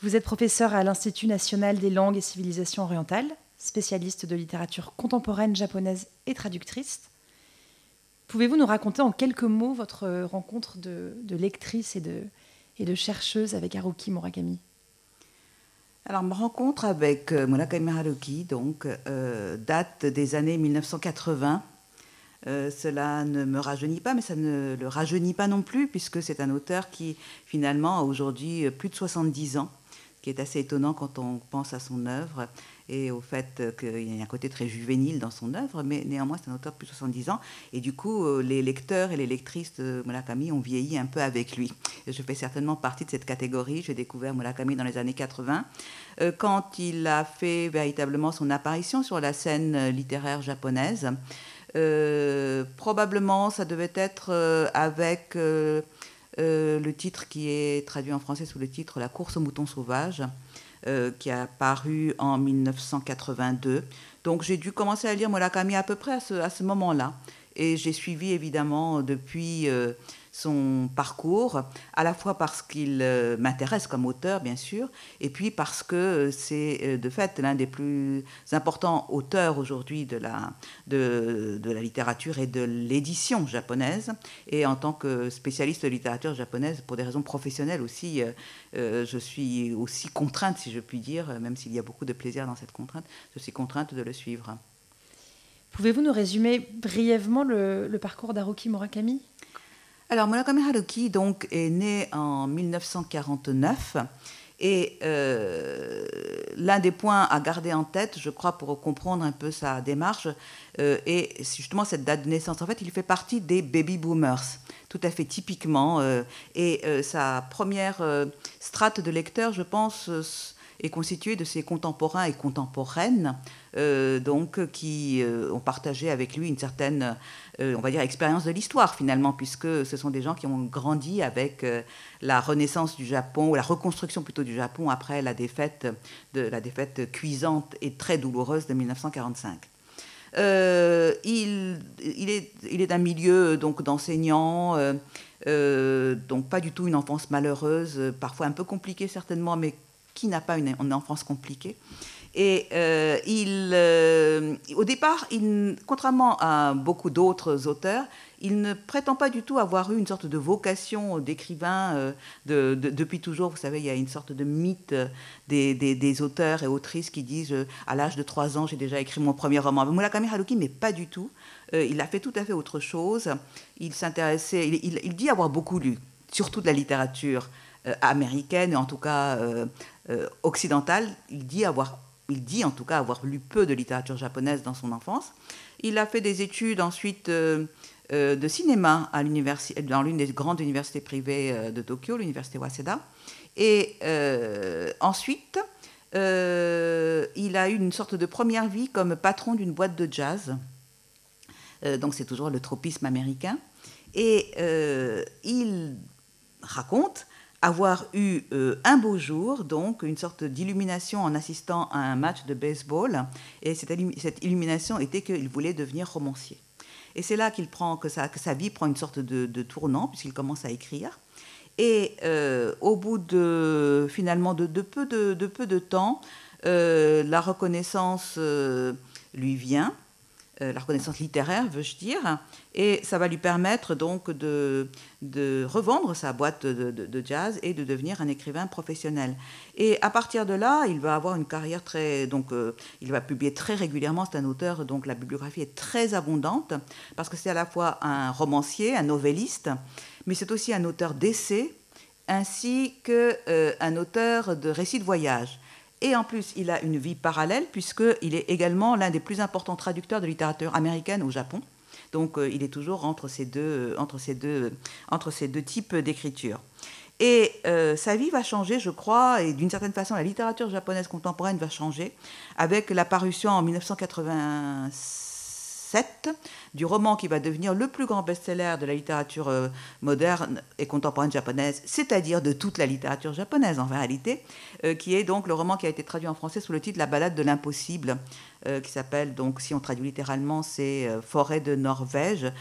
Vous 0.00 0.16
êtes 0.16 0.24
professeur 0.24 0.74
à 0.74 0.84
l'Institut 0.84 1.26
national 1.26 1.78
des 1.78 1.88
langues 1.88 2.16
et 2.16 2.20
civilisations 2.20 2.82
orientales, 2.82 3.30
spécialiste 3.56 4.26
de 4.26 4.36
littérature 4.36 4.92
contemporaine 4.96 5.56
japonaise 5.56 6.08
et 6.26 6.34
traductrice. 6.34 7.10
Pouvez-vous 8.26 8.56
nous 8.56 8.66
raconter 8.66 9.00
en 9.00 9.12
quelques 9.12 9.44
mots 9.44 9.72
votre 9.72 10.24
rencontre 10.24 10.76
de, 10.76 11.14
lectrice 11.30 11.96
et 11.96 12.00
de, 12.00 12.24
et 12.78 12.84
de 12.84 12.94
chercheuse 12.94 13.54
avec 13.54 13.76
Haruki 13.76 14.10
Murakami? 14.10 14.58
Alors, 16.06 16.22
ma 16.22 16.34
rencontre 16.34 16.84
avec 16.84 17.32
euh, 17.32 17.46
Murakami 17.46 17.90
Haruki 17.90 18.44
donc, 18.44 18.86
euh, 19.06 19.56
date 19.56 20.04
des 20.04 20.34
années 20.34 20.58
1980. 20.58 21.62
Euh, 22.46 22.70
cela 22.70 23.24
ne 23.24 23.46
me 23.46 23.58
rajeunit 23.58 24.00
pas, 24.00 24.12
mais 24.12 24.20
ça 24.20 24.36
ne 24.36 24.76
le 24.78 24.86
rajeunit 24.86 25.32
pas 25.32 25.48
non 25.48 25.62
plus, 25.62 25.88
puisque 25.88 26.22
c'est 26.22 26.40
un 26.40 26.50
auteur 26.50 26.90
qui, 26.90 27.16
finalement, 27.46 28.00
a 28.00 28.02
aujourd'hui 28.02 28.70
plus 28.70 28.90
de 28.90 28.94
70 28.94 29.56
ans 29.56 29.70
qui 30.20 30.30
est 30.30 30.40
assez 30.40 30.60
étonnant 30.60 30.94
quand 30.94 31.18
on 31.18 31.38
pense 31.50 31.74
à 31.74 31.78
son 31.78 32.06
œuvre. 32.06 32.48
Et 32.88 33.10
au 33.10 33.20
fait 33.20 33.62
qu'il 33.78 34.14
y 34.14 34.20
a 34.20 34.22
un 34.22 34.26
côté 34.26 34.48
très 34.48 34.68
juvénile 34.68 35.18
dans 35.18 35.30
son 35.30 35.54
œuvre, 35.54 35.82
mais 35.82 36.04
néanmoins 36.04 36.36
c'est 36.42 36.50
un 36.50 36.54
auteur 36.54 36.72
de 36.72 36.78
plus 36.78 36.86
de 36.86 36.90
70 36.90 37.30
ans, 37.30 37.40
et 37.72 37.80
du 37.80 37.94
coup 37.94 38.24
euh, 38.24 38.42
les 38.42 38.62
lecteurs 38.62 39.10
et 39.10 39.16
les 39.16 39.26
lectrices 39.26 39.74
de 39.76 40.02
Murakami 40.06 40.52
ont 40.52 40.60
vieilli 40.60 40.98
un 40.98 41.06
peu 41.06 41.20
avec 41.20 41.56
lui. 41.56 41.72
je 42.06 42.22
fais 42.22 42.34
certainement 42.34 42.76
partie 42.76 43.04
de 43.04 43.10
cette 43.10 43.24
catégorie, 43.24 43.82
j'ai 43.82 43.94
découvert 43.94 44.34
Murakami 44.34 44.76
dans 44.76 44.84
les 44.84 44.98
années 44.98 45.14
80, 45.14 45.64
euh, 46.20 46.32
quand 46.36 46.78
il 46.78 47.06
a 47.06 47.24
fait 47.24 47.68
véritablement 47.68 48.32
son 48.32 48.50
apparition 48.50 49.02
sur 49.02 49.20
la 49.20 49.32
scène 49.32 49.88
littéraire 49.88 50.42
japonaise. 50.42 51.10
Euh, 51.76 52.64
probablement 52.76 53.50
ça 53.50 53.64
devait 53.64 53.92
être 53.94 54.30
avec... 54.74 55.34
le 56.36 56.92
titre 56.92 57.28
qui 57.28 57.48
est 57.48 57.86
traduit 57.86 58.12
en 58.12 58.18
français 58.18 58.44
sous 58.44 58.58
le 58.58 58.68
titre 58.68 58.98
La 59.00 59.08
course 59.08 59.36
aux 59.36 59.40
moutons 59.40 59.66
sauvages, 59.66 60.22
euh, 60.86 61.10
qui 61.18 61.30
a 61.30 61.46
paru 61.46 62.14
en 62.18 62.38
1982. 62.38 63.84
Donc 64.24 64.42
j'ai 64.42 64.56
dû 64.56 64.72
commencer 64.72 65.08
à 65.08 65.14
lire 65.14 65.30
Murakami 65.30 65.76
à 65.76 65.82
peu 65.82 65.94
près 65.94 66.12
à 66.12 66.20
ce, 66.20 66.34
à 66.34 66.50
ce 66.50 66.62
moment-là. 66.62 67.14
Et 67.56 67.76
j'ai 67.76 67.92
suivi 67.92 68.32
évidemment 68.32 69.02
depuis 69.02 69.68
euh, 69.68 69.92
son 70.34 70.90
parcours, 70.96 71.62
à 71.92 72.02
la 72.02 72.12
fois 72.12 72.36
parce 72.36 72.60
qu'il 72.60 72.98
euh, 73.02 73.36
m'intéresse 73.36 73.86
comme 73.86 74.04
auteur, 74.04 74.40
bien 74.40 74.56
sûr, 74.56 74.90
et 75.20 75.30
puis 75.30 75.52
parce 75.52 75.84
que 75.84 75.94
euh, 75.94 76.30
c'est 76.32 76.80
euh, 76.82 76.98
de 76.98 77.08
fait 77.08 77.38
l'un 77.38 77.54
des 77.54 77.68
plus 77.68 78.24
importants 78.50 79.06
auteurs 79.10 79.58
aujourd'hui 79.58 80.06
de 80.06 80.16
la, 80.16 80.52
de, 80.88 81.60
de, 81.62 81.70
la 81.70 81.80
littérature 81.80 82.40
et 82.40 82.48
de 82.48 82.62
l'édition 82.62 83.46
japonaise. 83.46 84.10
Et 84.48 84.66
en 84.66 84.74
tant 84.74 84.92
que 84.92 85.30
spécialiste 85.30 85.84
de 85.84 85.88
littérature 85.88 86.34
japonaise, 86.34 86.82
pour 86.84 86.96
des 86.96 87.04
raisons 87.04 87.22
professionnelles 87.22 87.80
aussi, 87.80 88.20
je 88.72 89.18
suis 89.18 89.72
aussi 89.72 90.08
contrainte, 90.08 90.58
si 90.58 90.72
je 90.72 90.80
puis 90.80 90.98
dire, 90.98 91.28
même 91.40 91.56
s'il 91.56 91.72
y 91.72 91.78
a 91.78 91.82
beaucoup 91.82 92.04
de 92.04 92.12
plaisir 92.12 92.46
dans 92.46 92.56
cette 92.56 92.72
contrainte, 92.72 93.04
je 93.34 93.38
suis 93.38 93.52
contrainte 93.52 93.94
de 93.94 94.02
le 94.02 94.12
suivre. 94.12 94.56
Pouvez-vous 95.74 96.02
nous 96.02 96.12
résumer 96.12 96.60
brièvement 96.60 97.42
le, 97.42 97.98
parcours 98.00 98.32
d'Haruki 98.32 98.68
Murakami? 98.68 99.20
Alors, 100.14 100.28
Murakami 100.28 100.62
Haruki 100.62 101.10
donc, 101.10 101.48
est 101.50 101.70
né 101.70 102.08
en 102.12 102.46
1949 102.46 103.96
et 104.60 104.96
euh, 105.02 106.06
l'un 106.56 106.78
des 106.78 106.92
points 106.92 107.24
à 107.24 107.40
garder 107.40 107.72
en 107.72 107.82
tête, 107.82 108.16
je 108.20 108.30
crois, 108.30 108.56
pour 108.56 108.80
comprendre 108.80 109.24
un 109.24 109.32
peu 109.32 109.50
sa 109.50 109.80
démarche, 109.80 110.28
euh, 110.78 110.98
est 111.04 111.42
justement 111.56 111.84
cette 111.84 112.04
date 112.04 112.22
de 112.22 112.28
naissance. 112.28 112.62
En 112.62 112.66
fait, 112.66 112.80
il 112.80 112.92
fait 112.92 113.02
partie 113.02 113.40
des 113.40 113.60
baby 113.60 113.98
boomers, 113.98 114.60
tout 114.88 115.00
à 115.02 115.10
fait 115.10 115.24
typiquement. 115.24 115.98
Euh, 115.98 116.22
et 116.54 116.80
sa 117.02 117.44
première 117.50 118.00
strate 118.60 119.00
de 119.00 119.10
lecteurs, 119.10 119.52
je 119.52 119.62
pense, 119.62 120.08
est 120.84 120.90
constituée 120.90 121.36
de 121.36 121.44
ses 121.44 121.62
contemporains 121.62 122.24
et 122.24 122.32
contemporaines, 122.32 123.36
donc 123.76 124.70
qui 124.70 125.24
ont 125.52 125.60
partagé 125.60 126.10
avec 126.10 126.36
lui 126.36 126.48
une 126.48 126.58
certaine 126.58 127.16
euh, 127.60 127.76
on 127.76 127.80
va 127.80 127.92
dire, 127.92 128.00
expérience 128.00 128.44
de 128.44 128.50
l'histoire 128.50 128.96
finalement, 128.96 129.32
puisque 129.32 129.86
ce 129.86 129.96
sont 129.96 130.10
des 130.10 130.22
gens 130.22 130.34
qui 130.34 130.46
ont 130.46 130.64
grandi 130.64 131.22
avec 131.22 131.62
euh, 131.62 131.82
la 132.20 132.40
renaissance 132.40 132.96
du 132.96 133.06
Japon, 133.06 133.50
ou 133.50 133.54
la 133.54 133.62
reconstruction 133.62 134.22
plutôt 134.22 134.42
du 134.42 134.56
Japon 134.56 134.90
après 134.90 135.22
la 135.22 135.34
défaite, 135.34 135.86
de, 136.32 136.40
la 136.40 136.60
défaite 136.60 137.12
cuisante 137.12 137.76
et 137.80 137.92
très 137.92 138.18
douloureuse 138.18 138.66
de 138.66 138.74
1945. 138.74 139.58
Euh, 140.36 141.14
il, 141.22 141.78
il, 142.02 142.28
est, 142.28 142.50
il 142.72 142.80
est 142.80 142.88
d'un 142.88 142.98
milieu 142.98 143.56
donc 143.56 143.82
d'enseignants, 143.82 144.76
donc 145.46 146.48
pas 146.48 146.60
du 146.60 146.72
tout 146.72 146.88
une 146.88 146.96
enfance 146.96 147.30
malheureuse, 147.30 148.12
parfois 148.18 148.46
un 148.46 148.50
peu 148.52 148.64
compliquée 148.64 149.06
certainement, 149.06 149.56
mais 149.56 149.74
qui 150.14 150.28
n'a 150.28 150.40
pas 150.40 150.58
une, 150.58 150.74
une 150.80 150.92
enfance 150.92 151.24
compliquée 151.24 151.76
et 152.34 152.66
euh, 152.72 153.18
il, 153.26 153.70
euh, 153.72 154.56
au 154.74 154.84
départ, 154.84 155.24
il, 155.30 155.76
contrairement 155.86 156.36
à 156.40 156.74
beaucoup 156.74 157.10
d'autres 157.10 157.68
auteurs, 157.68 158.04
il 158.40 158.60
ne 158.60 158.74
prétend 158.74 159.14
pas 159.14 159.30
du 159.30 159.42
tout 159.42 159.60
avoir 159.60 159.92
eu 159.92 159.98
une 159.98 160.06
sorte 160.06 160.26
de 160.26 160.36
vocation 160.36 161.18
d'écrivain 161.20 161.94
euh, 161.94 162.12
de, 162.46 162.74
depuis 162.74 163.20
toujours. 163.20 163.50
Vous 163.50 163.56
savez, 163.56 163.78
il 163.78 163.84
y 163.84 163.90
a 163.90 163.94
une 163.94 164.08
sorte 164.08 164.32
de 164.32 164.42
mythe 164.42 164.94
des, 165.46 165.74
des, 165.74 166.22
auteurs 166.22 166.64
et 166.64 166.66
autrices 166.66 167.10
qui 167.10 167.22
disent 167.22 167.54
à 167.86 167.94
l'âge 167.94 168.16
de 168.16 168.24
3 168.24 168.58
ans, 168.58 168.66
j'ai 168.66 168.76
déjà 168.76 168.98
écrit 168.98 169.20
mon 169.20 169.32
premier 169.32 169.60
roman. 169.60 169.86
Murakami 169.86 170.26
Haruki, 170.26 170.56
mais 170.56 170.68
pas 170.68 170.90
du 170.90 171.06
tout. 171.06 171.30
il 171.72 172.00
a 172.00 172.06
fait 172.06 172.20
tout 172.20 172.32
à 172.34 172.44
fait 172.44 172.52
autre 172.52 172.80
chose. 172.80 173.30
Il 173.78 173.94
s'intéressait, 173.94 174.68
il, 174.68 175.00
il, 175.04 175.14
dit 175.14 175.30
avoir 175.30 175.50
beaucoup 175.50 175.78
lu, 175.78 175.98
surtout 176.32 176.60
de 176.60 176.66
la 176.66 176.72
littérature 176.72 177.48
américaine, 178.02 178.76
en 178.76 178.86
tout 178.86 178.96
cas 178.96 179.38
occidentale. 180.42 181.08
Il 181.30 181.46
dit 181.46 181.64
avoir 181.64 181.98
il 182.28 182.44
dit 182.44 182.64
en 182.64 182.70
tout 182.70 182.84
cas 182.84 182.98
avoir 182.98 183.24
lu 183.24 183.38
peu 183.38 183.66
de 183.66 183.74
littérature 183.74 184.16
japonaise 184.16 184.62
dans 184.62 184.74
son 184.74 184.92
enfance. 184.92 185.32
Il 185.80 185.98
a 185.98 186.06
fait 186.06 186.20
des 186.20 186.42
études 186.42 186.80
ensuite 186.80 187.28
euh, 187.28 187.66
euh, 188.12 188.36
de 188.36 188.48
cinéma 188.48 189.10
à 189.12 189.22
dans 189.22 190.02
l'une 190.02 190.16
des 190.16 190.26
grandes 190.28 190.60
universités 190.60 191.00
privées 191.00 191.52
euh, 191.52 191.70
de 191.70 191.82
Tokyo, 191.82 192.16
l'université 192.16 192.58
Waseda. 192.58 193.00
Et 193.56 193.96
ensuite, 195.00 195.60
il 196.12 196.18
a 197.56 197.68
eu 197.68 197.74
une 197.74 197.92
sorte 197.92 198.16
de 198.16 198.26
première 198.26 198.68
vie 198.68 198.88
comme 198.88 199.14
patron 199.14 199.54
d'une 199.54 199.70
boîte 199.70 199.94
de 199.94 200.12
jazz. 200.12 200.56
donc 202.00 202.14
c'est 202.14 202.24
toujours 202.24 202.50
le 202.50 202.58
tropisme 202.58 203.06
américain. 203.06 203.56
Et 204.14 204.50
il 205.44 205.96
raconte 206.62 207.28
avoir 207.64 208.04
eu 208.12 208.42
euh, 208.52 208.76
un 208.84 208.98
beau 208.98 209.16
jour, 209.16 209.64
donc 209.64 210.02
une 210.02 210.18
sorte 210.18 210.44
d'illumination 210.44 211.22
en 211.22 211.34
assistant 211.34 211.88
à 211.92 211.98
un 211.98 212.14
match 212.14 212.44
de 212.44 212.52
baseball. 212.52 213.24
Et 213.62 213.74
cette, 213.74 213.90
illumination 214.42 214.98
était 214.98 215.22
qu'il 215.22 215.48
voulait 215.48 215.72
devenir 215.72 216.12
romancier. 216.12 216.58
Et 217.14 217.22
c'est 217.22 217.36
là 217.36 217.50
qu'il 217.50 217.68
prend 217.68 217.96
que 217.96 218.10
sa, 218.10 218.28
que 218.28 218.38
sa, 218.38 218.52
vie 218.52 218.68
prend 218.68 218.84
une 218.84 218.96
sorte 218.96 219.18
de, 219.18 219.62
tournant 219.62 220.08
puisqu'il 220.08 220.34
commence 220.34 220.66
à 220.66 220.70
écrire. 220.70 221.18
Et 221.78 222.16
euh, 222.22 222.74
au 222.82 222.96
bout 222.96 223.16
de 223.16 224.08
finalement 224.10 224.52
de, 224.52 224.66
peu, 224.82 225.06
de, 225.06 225.46
peu 225.46 225.66
de 225.66 225.78
temps, 225.78 226.20
euh, 226.66 227.22
la 227.22 227.40
reconnaissance 227.40 228.38
lui 229.32 229.56
vient. 229.56 229.94
Euh, 230.62 230.72
la 230.72 230.78
reconnaissance 230.78 231.18
littéraire, 231.18 231.66
veux-je 231.68 231.96
dire, 231.96 232.38
et 232.76 233.00
ça 233.02 233.18
va 233.18 233.26
lui 233.26 233.38
permettre 233.38 233.96
donc 233.96 234.30
de, 234.30 234.88
revendre 235.66 236.14
sa 236.14 236.32
boîte 236.32 236.64
de, 236.64 237.22
jazz 237.26 237.58
et 237.64 237.74
de 237.74 237.82
devenir 237.82 238.20
un 238.20 238.28
écrivain 238.28 238.68
professionnel. 238.68 239.34
Et 239.76 239.98
à 240.00 240.10
partir 240.10 240.46
de 240.46 240.54
là, 240.54 240.84
il 240.86 241.00
va 241.00 241.16
avoir 241.16 241.34
une 241.34 241.44
carrière 241.44 241.82
très, 241.82 242.28
donc 242.28 242.52
euh, 242.52 242.76
il 243.00 243.10
va 243.10 243.20
publier 243.20 243.52
très 243.52 243.74
régulièrement. 243.74 244.26
C'est 244.30 244.38
un 244.38 244.44
auteur 244.44 244.84
donc 244.84 245.06
la 245.06 245.16
bibliographie 245.16 245.62
est 245.62 245.74
très 245.74 246.14
abondante 246.14 246.72
parce 247.16 247.28
que 247.28 247.36
c'est 247.36 247.50
à 247.50 247.54
la 247.54 247.66
fois 247.66 247.98
un 248.02 248.30
romancier, 248.30 248.94
un 248.94 249.02
novelliste, 249.02 249.70
mais 250.28 250.36
c'est 250.36 250.52
aussi 250.52 250.72
un 250.72 250.84
auteur 250.84 251.14
d'essais 251.14 251.74
ainsi 252.28 252.94
qu'un 253.02 253.32
euh, 253.48 253.96
auteur 254.00 254.56
de 254.56 254.68
récits 254.68 255.00
de 255.00 255.04
voyage. 255.04 255.58
Et 256.04 256.14
en 256.14 256.22
plus, 256.22 256.52
il 256.56 256.70
a 256.70 256.82
une 256.82 256.98
vie 256.98 257.14
parallèle, 257.14 257.64
puisqu'il 257.72 258.34
est 258.34 258.50
également 258.50 258.94
l'un 258.94 259.08
des 259.08 259.20
plus 259.20 259.40
importants 259.40 259.74
traducteurs 259.74 260.20
de 260.20 260.26
littérature 260.26 260.76
américaine 260.76 261.22
au 261.22 261.30
Japon. 261.30 261.62
Donc, 262.12 262.36
euh, 262.36 262.46
il 262.50 262.62
est 262.62 262.68
toujours 262.68 263.06
entre 263.06 263.26
ces 263.26 263.46
deux, 263.46 263.94
entre 263.96 264.18
ces 264.18 264.34
deux, 264.34 264.70
entre 265.10 265.30
ces 265.30 265.48
deux 265.48 265.62
types 265.62 265.96
d'écriture. 265.96 266.60
Et 267.20 267.52
euh, 267.66 267.96
sa 267.96 268.16
vie 268.16 268.28
va 268.28 268.42
changer, 268.42 268.80
je 268.80 268.90
crois, 268.90 269.40
et 269.40 269.54
d'une 269.54 269.70
certaine 269.70 269.94
façon, 269.94 270.14
la 270.14 270.22
littérature 270.22 270.68
japonaise 270.68 271.08
contemporaine 271.08 271.56
va 271.56 271.70
changer, 271.70 272.12
avec 272.58 272.90
la 272.90 273.06
parution 273.06 273.52
en 273.52 273.62
1987 275.94 276.36
du 276.74 276.84
roman 276.84 277.16
qui 277.16 277.28
va 277.28 277.38
devenir 277.38 277.74
le 277.74 277.86
plus 277.88 278.06
grand 278.06 278.22
best-seller 278.22 278.76
de 278.80 278.86
la 278.86 278.94
littérature 278.94 279.48
euh, 279.48 279.68
moderne 280.02 280.60
et 280.78 280.86
contemporaine 280.86 281.30
japonaise, 281.30 281.82
c'est-à-dire 281.84 282.42
de 282.42 282.52
toute 282.52 282.78
la 282.78 282.86
littérature 282.86 283.32
japonaise 283.32 283.78
en 283.78 283.86
réalité, 283.86 284.42
euh, 284.84 284.94
qui 284.94 285.14
est 285.14 285.24
donc 285.24 285.46
le 285.46 285.54
roman 285.54 285.76
qui 285.76 285.86
a 285.86 285.88
été 285.88 286.02
traduit 286.02 286.28
en 286.28 286.34
français 286.34 286.60
sous 286.60 286.72
le 286.72 286.80
titre 286.80 286.98
La 286.98 287.06
balade 287.06 287.34
de 287.34 287.42
l'impossible, 287.42 288.16
euh, 288.66 288.80
qui 288.80 288.90
s'appelle 288.90 289.34
donc, 289.34 289.60
si 289.60 289.74
on 289.74 289.80
traduit 289.80 290.06
littéralement, 290.06 290.62
c'est 290.62 291.08
Forêt 291.22 291.60
de 291.60 291.74
Norvège, 291.74 292.52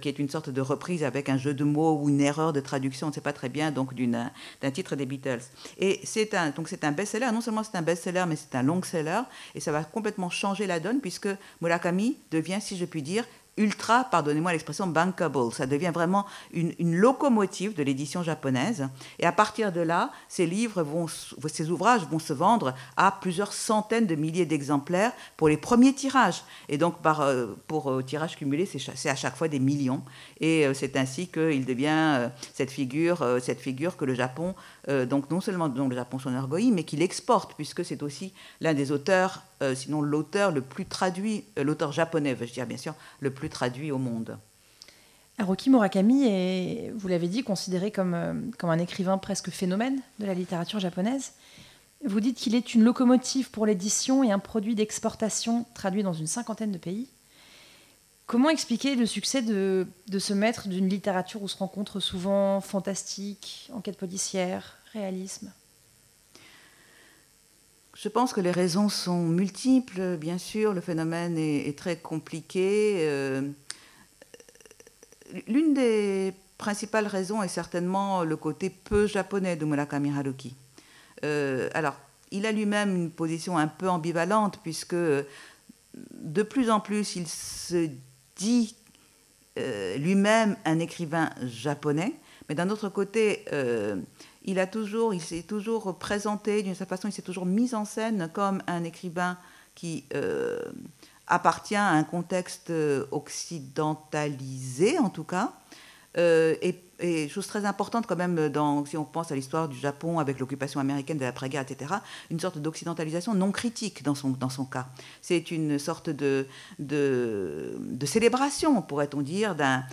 qui 0.00 0.08
est 0.08 0.18
une 0.18 0.28
sorte 0.28 0.50
de 0.50 0.60
reprise 0.60 1.04
avec 1.04 1.28
un 1.28 1.36
jeu 1.36 1.54
de 1.54 1.64
mots 1.64 1.98
ou 2.00 2.08
une 2.08 2.20
erreur 2.20 2.52
de 2.52 2.60
traduction, 2.60 3.06
on 3.08 3.10
ne 3.10 3.14
sait 3.14 3.20
pas 3.20 3.32
très 3.32 3.48
bien, 3.48 3.70
donc 3.70 3.94
d'un 3.94 4.70
titre 4.72 4.96
des 4.96 5.06
Beatles. 5.06 5.42
Et 5.78 6.00
c'est 6.04 6.34
un, 6.34 6.52
c'est 6.66 6.84
un 6.84 6.92
best-seller, 6.92 7.30
non 7.32 7.40
seulement 7.40 7.62
c'est 7.62 7.76
un 7.76 7.82
best-seller, 7.82 8.24
mais 8.28 8.36
c'est 8.36 8.54
un 8.54 8.62
long-seller, 8.62 9.22
et 9.54 9.60
ça 9.60 9.72
va 9.72 9.84
complètement 9.84 10.30
changer 10.30 10.66
la 10.66 10.80
donne, 10.80 11.00
puisque 11.00 11.28
Murakami 11.60 12.18
devient, 12.30 12.58
si 12.60 12.76
je 12.76 12.84
puis 12.84 13.02
dire, 13.02 13.24
ultra, 13.58 14.04
pardonnez-moi 14.04 14.52
l'expression, 14.52 14.86
bankable. 14.86 15.52
Ça 15.52 15.66
devient 15.66 15.90
vraiment 15.92 16.24
une, 16.52 16.72
locomotive 16.96 17.74
de 17.74 17.82
l'édition 17.82 18.22
japonaise. 18.22 18.88
Et 19.18 19.26
à 19.26 19.32
partir 19.32 19.72
de 19.72 19.80
là, 19.80 20.10
ces 20.28 20.46
livres, 20.46 20.82
vont, 20.82 21.06
ces 21.08 21.70
ouvrages 21.70 22.06
vont 22.10 22.18
se 22.18 22.32
vendre 22.32 22.74
à 22.96 23.12
plusieurs 23.20 23.52
centaines 23.52 24.06
de 24.06 24.14
milliers 24.14 24.46
d'exemplaires 24.46 25.12
pour 25.36 25.48
les 25.48 25.56
premiers 25.56 25.92
tirages. 25.92 26.44
Et 26.68 26.78
donc, 26.78 27.02
par, 27.02 27.20
euh, 27.20 27.54
pour 27.66 27.90
euh, 27.90 28.02
tirage 28.02 28.36
cumulé, 28.36 28.66
c'est 28.66 29.08
à 29.08 29.16
chaque 29.16 29.36
fois 29.36 29.48
des 29.48 29.58
millions. 29.58 30.02
Et 30.40 30.66
euh, 30.66 30.74
c'est 30.74 30.96
ainsi 30.96 31.28
qu'il 31.28 31.66
devient 31.66 32.30
cette, 32.54 32.70
figure, 32.70 33.24
cette 33.40 33.60
figure 33.60 33.96
que 33.96 34.04
le 34.04 34.14
Japon, 34.14 34.54
donc 34.88 35.30
non 35.30 35.40
seulement 35.40 35.68
dont 35.68 35.88
le 35.88 35.94
Japon 35.94 36.18
s'enorgueillit, 36.18 36.72
mais 36.72 36.84
qu'il 36.84 37.02
exporte, 37.02 37.54
puisque 37.54 37.84
c'est 37.84 38.02
aussi 38.02 38.32
l'un 38.60 38.74
des 38.74 38.90
auteurs 38.90 39.44
sinon 39.74 40.02
l'auteur 40.02 40.50
le 40.50 40.60
plus 40.60 40.86
traduit, 40.86 41.44
l'auteur 41.56 41.92
japonais, 41.92 42.34
veux-je 42.34 42.52
dire 42.52 42.66
bien 42.66 42.76
sûr, 42.76 42.94
le 43.20 43.30
plus 43.30 43.48
traduit 43.48 43.92
au 43.92 43.98
monde. 43.98 44.38
Haruki 45.38 45.70
Murakami 45.70 46.24
est, 46.26 46.92
vous 46.94 47.08
l'avez 47.08 47.28
dit, 47.28 47.42
considéré 47.42 47.90
comme, 47.90 48.52
comme 48.58 48.70
un 48.70 48.78
écrivain 48.78 49.18
presque 49.18 49.50
phénomène 49.50 50.00
de 50.18 50.26
la 50.26 50.34
littérature 50.34 50.78
japonaise. 50.78 51.32
Vous 52.04 52.20
dites 52.20 52.36
qu'il 52.36 52.54
est 52.54 52.74
une 52.74 52.82
locomotive 52.82 53.50
pour 53.50 53.64
l'édition 53.64 54.24
et 54.24 54.32
un 54.32 54.38
produit 54.38 54.74
d'exportation 54.74 55.64
traduit 55.74 56.02
dans 56.02 56.12
une 56.12 56.26
cinquantaine 56.26 56.72
de 56.72 56.78
pays. 56.78 57.08
Comment 58.26 58.48
expliquer 58.48 58.94
le 58.94 59.06
succès 59.06 59.42
de, 59.42 59.86
ce 60.18 60.32
maître 60.32 60.68
d'une 60.68 60.88
littérature 60.88 61.42
où 61.42 61.48
se 61.48 61.56
rencontre 61.56 62.00
souvent 62.00 62.60
fantastique, 62.60 63.70
enquête 63.72 63.98
policière, 63.98 64.78
réalisme? 64.92 65.52
Je 67.94 68.08
pense 68.08 68.32
que 68.32 68.40
les 68.40 68.50
raisons 68.50 68.88
sont 68.88 69.22
multiples, 69.22 70.16
bien 70.16 70.38
sûr. 70.38 70.72
Le 70.72 70.80
phénomène 70.80 71.36
est, 71.36 71.78
très 71.78 71.96
compliqué. 71.96 72.96
Euh, 73.00 73.42
l'une 75.46 75.74
des 75.74 76.32
principales 76.56 77.06
raisons 77.06 77.42
est 77.42 77.48
certainement 77.48 78.24
le 78.24 78.36
côté 78.36 78.70
peu 78.70 79.06
japonais 79.06 79.56
de 79.56 79.64
Murakami 79.64 80.10
Haruki. 80.10 80.56
Euh, 81.24 81.68
alors, 81.74 81.96
il 82.30 82.46
a 82.46 82.52
lui-même 82.52 82.96
une 82.96 83.10
position 83.10 83.58
un 83.58 83.68
peu 83.68 83.88
ambivalente, 83.88 84.58
puisque 84.62 84.94
de 84.94 86.42
plus 86.42 86.70
en 86.70 86.80
plus, 86.80 87.16
il 87.16 87.28
se 87.28 87.88
dit 88.42 88.74
euh, 89.58 89.96
lui-même 89.96 90.56
un 90.64 90.78
écrivain 90.78 91.30
japonais, 91.44 92.14
mais 92.48 92.54
d'un 92.54 92.70
autre 92.70 92.88
côté, 92.88 93.44
euh, 93.52 93.96
il 94.44 94.58
a 94.58 94.66
toujours, 94.66 95.14
il 95.14 95.20
s'est 95.20 95.42
toujours 95.42 95.98
présenté 95.98 96.62
d'une 96.62 96.74
certaine 96.74 96.98
façon, 96.98 97.08
il 97.08 97.12
s'est 97.12 97.22
toujours 97.22 97.46
mis 97.46 97.74
en 97.74 97.84
scène 97.84 98.28
comme 98.32 98.62
un 98.66 98.82
écrivain 98.84 99.38
qui 99.74 100.04
appartient 101.26 101.76
à 101.76 101.88
un 101.88 102.04
contexte 102.04 102.72
occidentalisé, 103.10 104.98
en 104.98 105.08
tout 105.08 105.24
cas, 105.24 105.52
et 106.16 106.82
et 107.02 107.28
chose 107.28 107.46
très 107.46 107.64
importante 107.64 108.06
quand 108.06 108.16
même, 108.16 108.48
dans, 108.48 108.84
si 108.84 108.96
on 108.96 109.04
pense 109.04 109.32
à 109.32 109.34
l'histoire 109.34 109.68
du 109.68 109.76
Japon 109.76 110.18
avec 110.18 110.38
l'occupation 110.38 110.80
américaine 110.80 111.18
de 111.18 111.24
l'après-guerre, 111.24 111.62
etc., 111.68 111.94
une 112.30 112.40
sorte 112.40 112.58
d'occidentalisation 112.58 113.34
non 113.34 113.50
critique 113.50 114.02
dans 114.02 114.14
son, 114.14 114.30
dans 114.30 114.48
son 114.48 114.64
cas. 114.64 114.88
C'est 115.20 115.50
une 115.50 115.78
sorte 115.78 116.10
de, 116.10 116.46
de, 116.78 117.76
de 117.78 118.06
célébration, 118.06 118.80
pourrait-on 118.82 119.20
dire, 119.20 119.54
d'un 119.54 119.84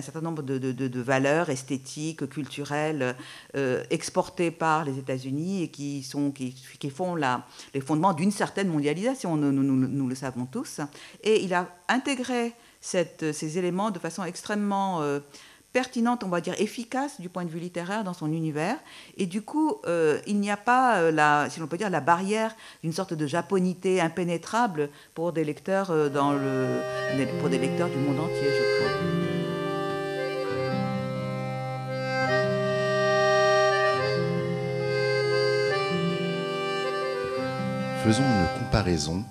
certain 0.00 0.20
nombre 0.20 0.42
de, 0.42 0.58
de, 0.58 1.00
valeurs 1.00 1.50
esthétiques, 1.50 2.28
culturelles, 2.28 3.16
euh, 3.56 3.84
exportées 3.90 4.50
par 4.50 4.84
les 4.84 4.98
États-Unis 4.98 5.64
et 5.64 5.68
qui, 5.68 6.02
sont, 6.02 6.30
qui, 6.30 6.54
qui 6.78 6.90
font 6.90 7.14
la, 7.14 7.46
les 7.74 7.80
fondements 7.80 8.12
d'une 8.12 8.30
certaine 8.30 8.68
mondialisation, 8.68 9.36
nous, 9.36 9.52
nous, 9.52 9.62
nous 9.62 10.08
le 10.08 10.14
savons 10.14 10.46
tous. 10.46 10.80
Et 11.22 11.44
il 11.44 11.52
a 11.54 11.68
intégré 11.88 12.54
euh, 12.94 13.32
ces 13.32 13.58
éléments 13.58 13.90
de 13.90 13.98
façon 13.98 14.24
extrêmement 14.24 15.02
euh, 15.02 15.20
pertinente, 15.72 16.24
on 16.24 16.28
va 16.28 16.40
dire 16.40 16.54
efficace 16.58 17.20
du 17.20 17.28
point 17.28 17.44
de 17.44 17.50
vue 17.50 17.58
littéraire 17.58 18.04
dans 18.04 18.14
son 18.14 18.32
univers. 18.32 18.76
Et 19.16 19.26
du 19.26 19.42
coup, 19.42 19.76
euh, 19.86 20.18
il 20.26 20.40
n'y 20.40 20.50
a 20.50 20.56
pas, 20.56 21.10
la, 21.10 21.48
si 21.50 21.60
l'on 21.60 21.66
peut 21.66 21.76
dire, 21.76 21.90
la 21.90 22.00
barrière 22.00 22.54
d'une 22.82 22.92
sorte 22.92 23.14
de 23.14 23.26
japonité 23.26 24.00
impénétrable 24.00 24.88
pour 25.14 25.32
des 25.32 25.44
lecteurs, 25.44 26.10
dans 26.10 26.32
le, 26.32 26.80
pour 27.40 27.50
des 27.50 27.58
lecteurs 27.58 27.88
du 27.88 27.96
monde 27.96 28.20
entier, 28.20 28.48
je 28.48 28.78
crois. 28.78 29.26
Faisons 38.04 38.22
une 38.22 38.64
comparaison 38.64 39.24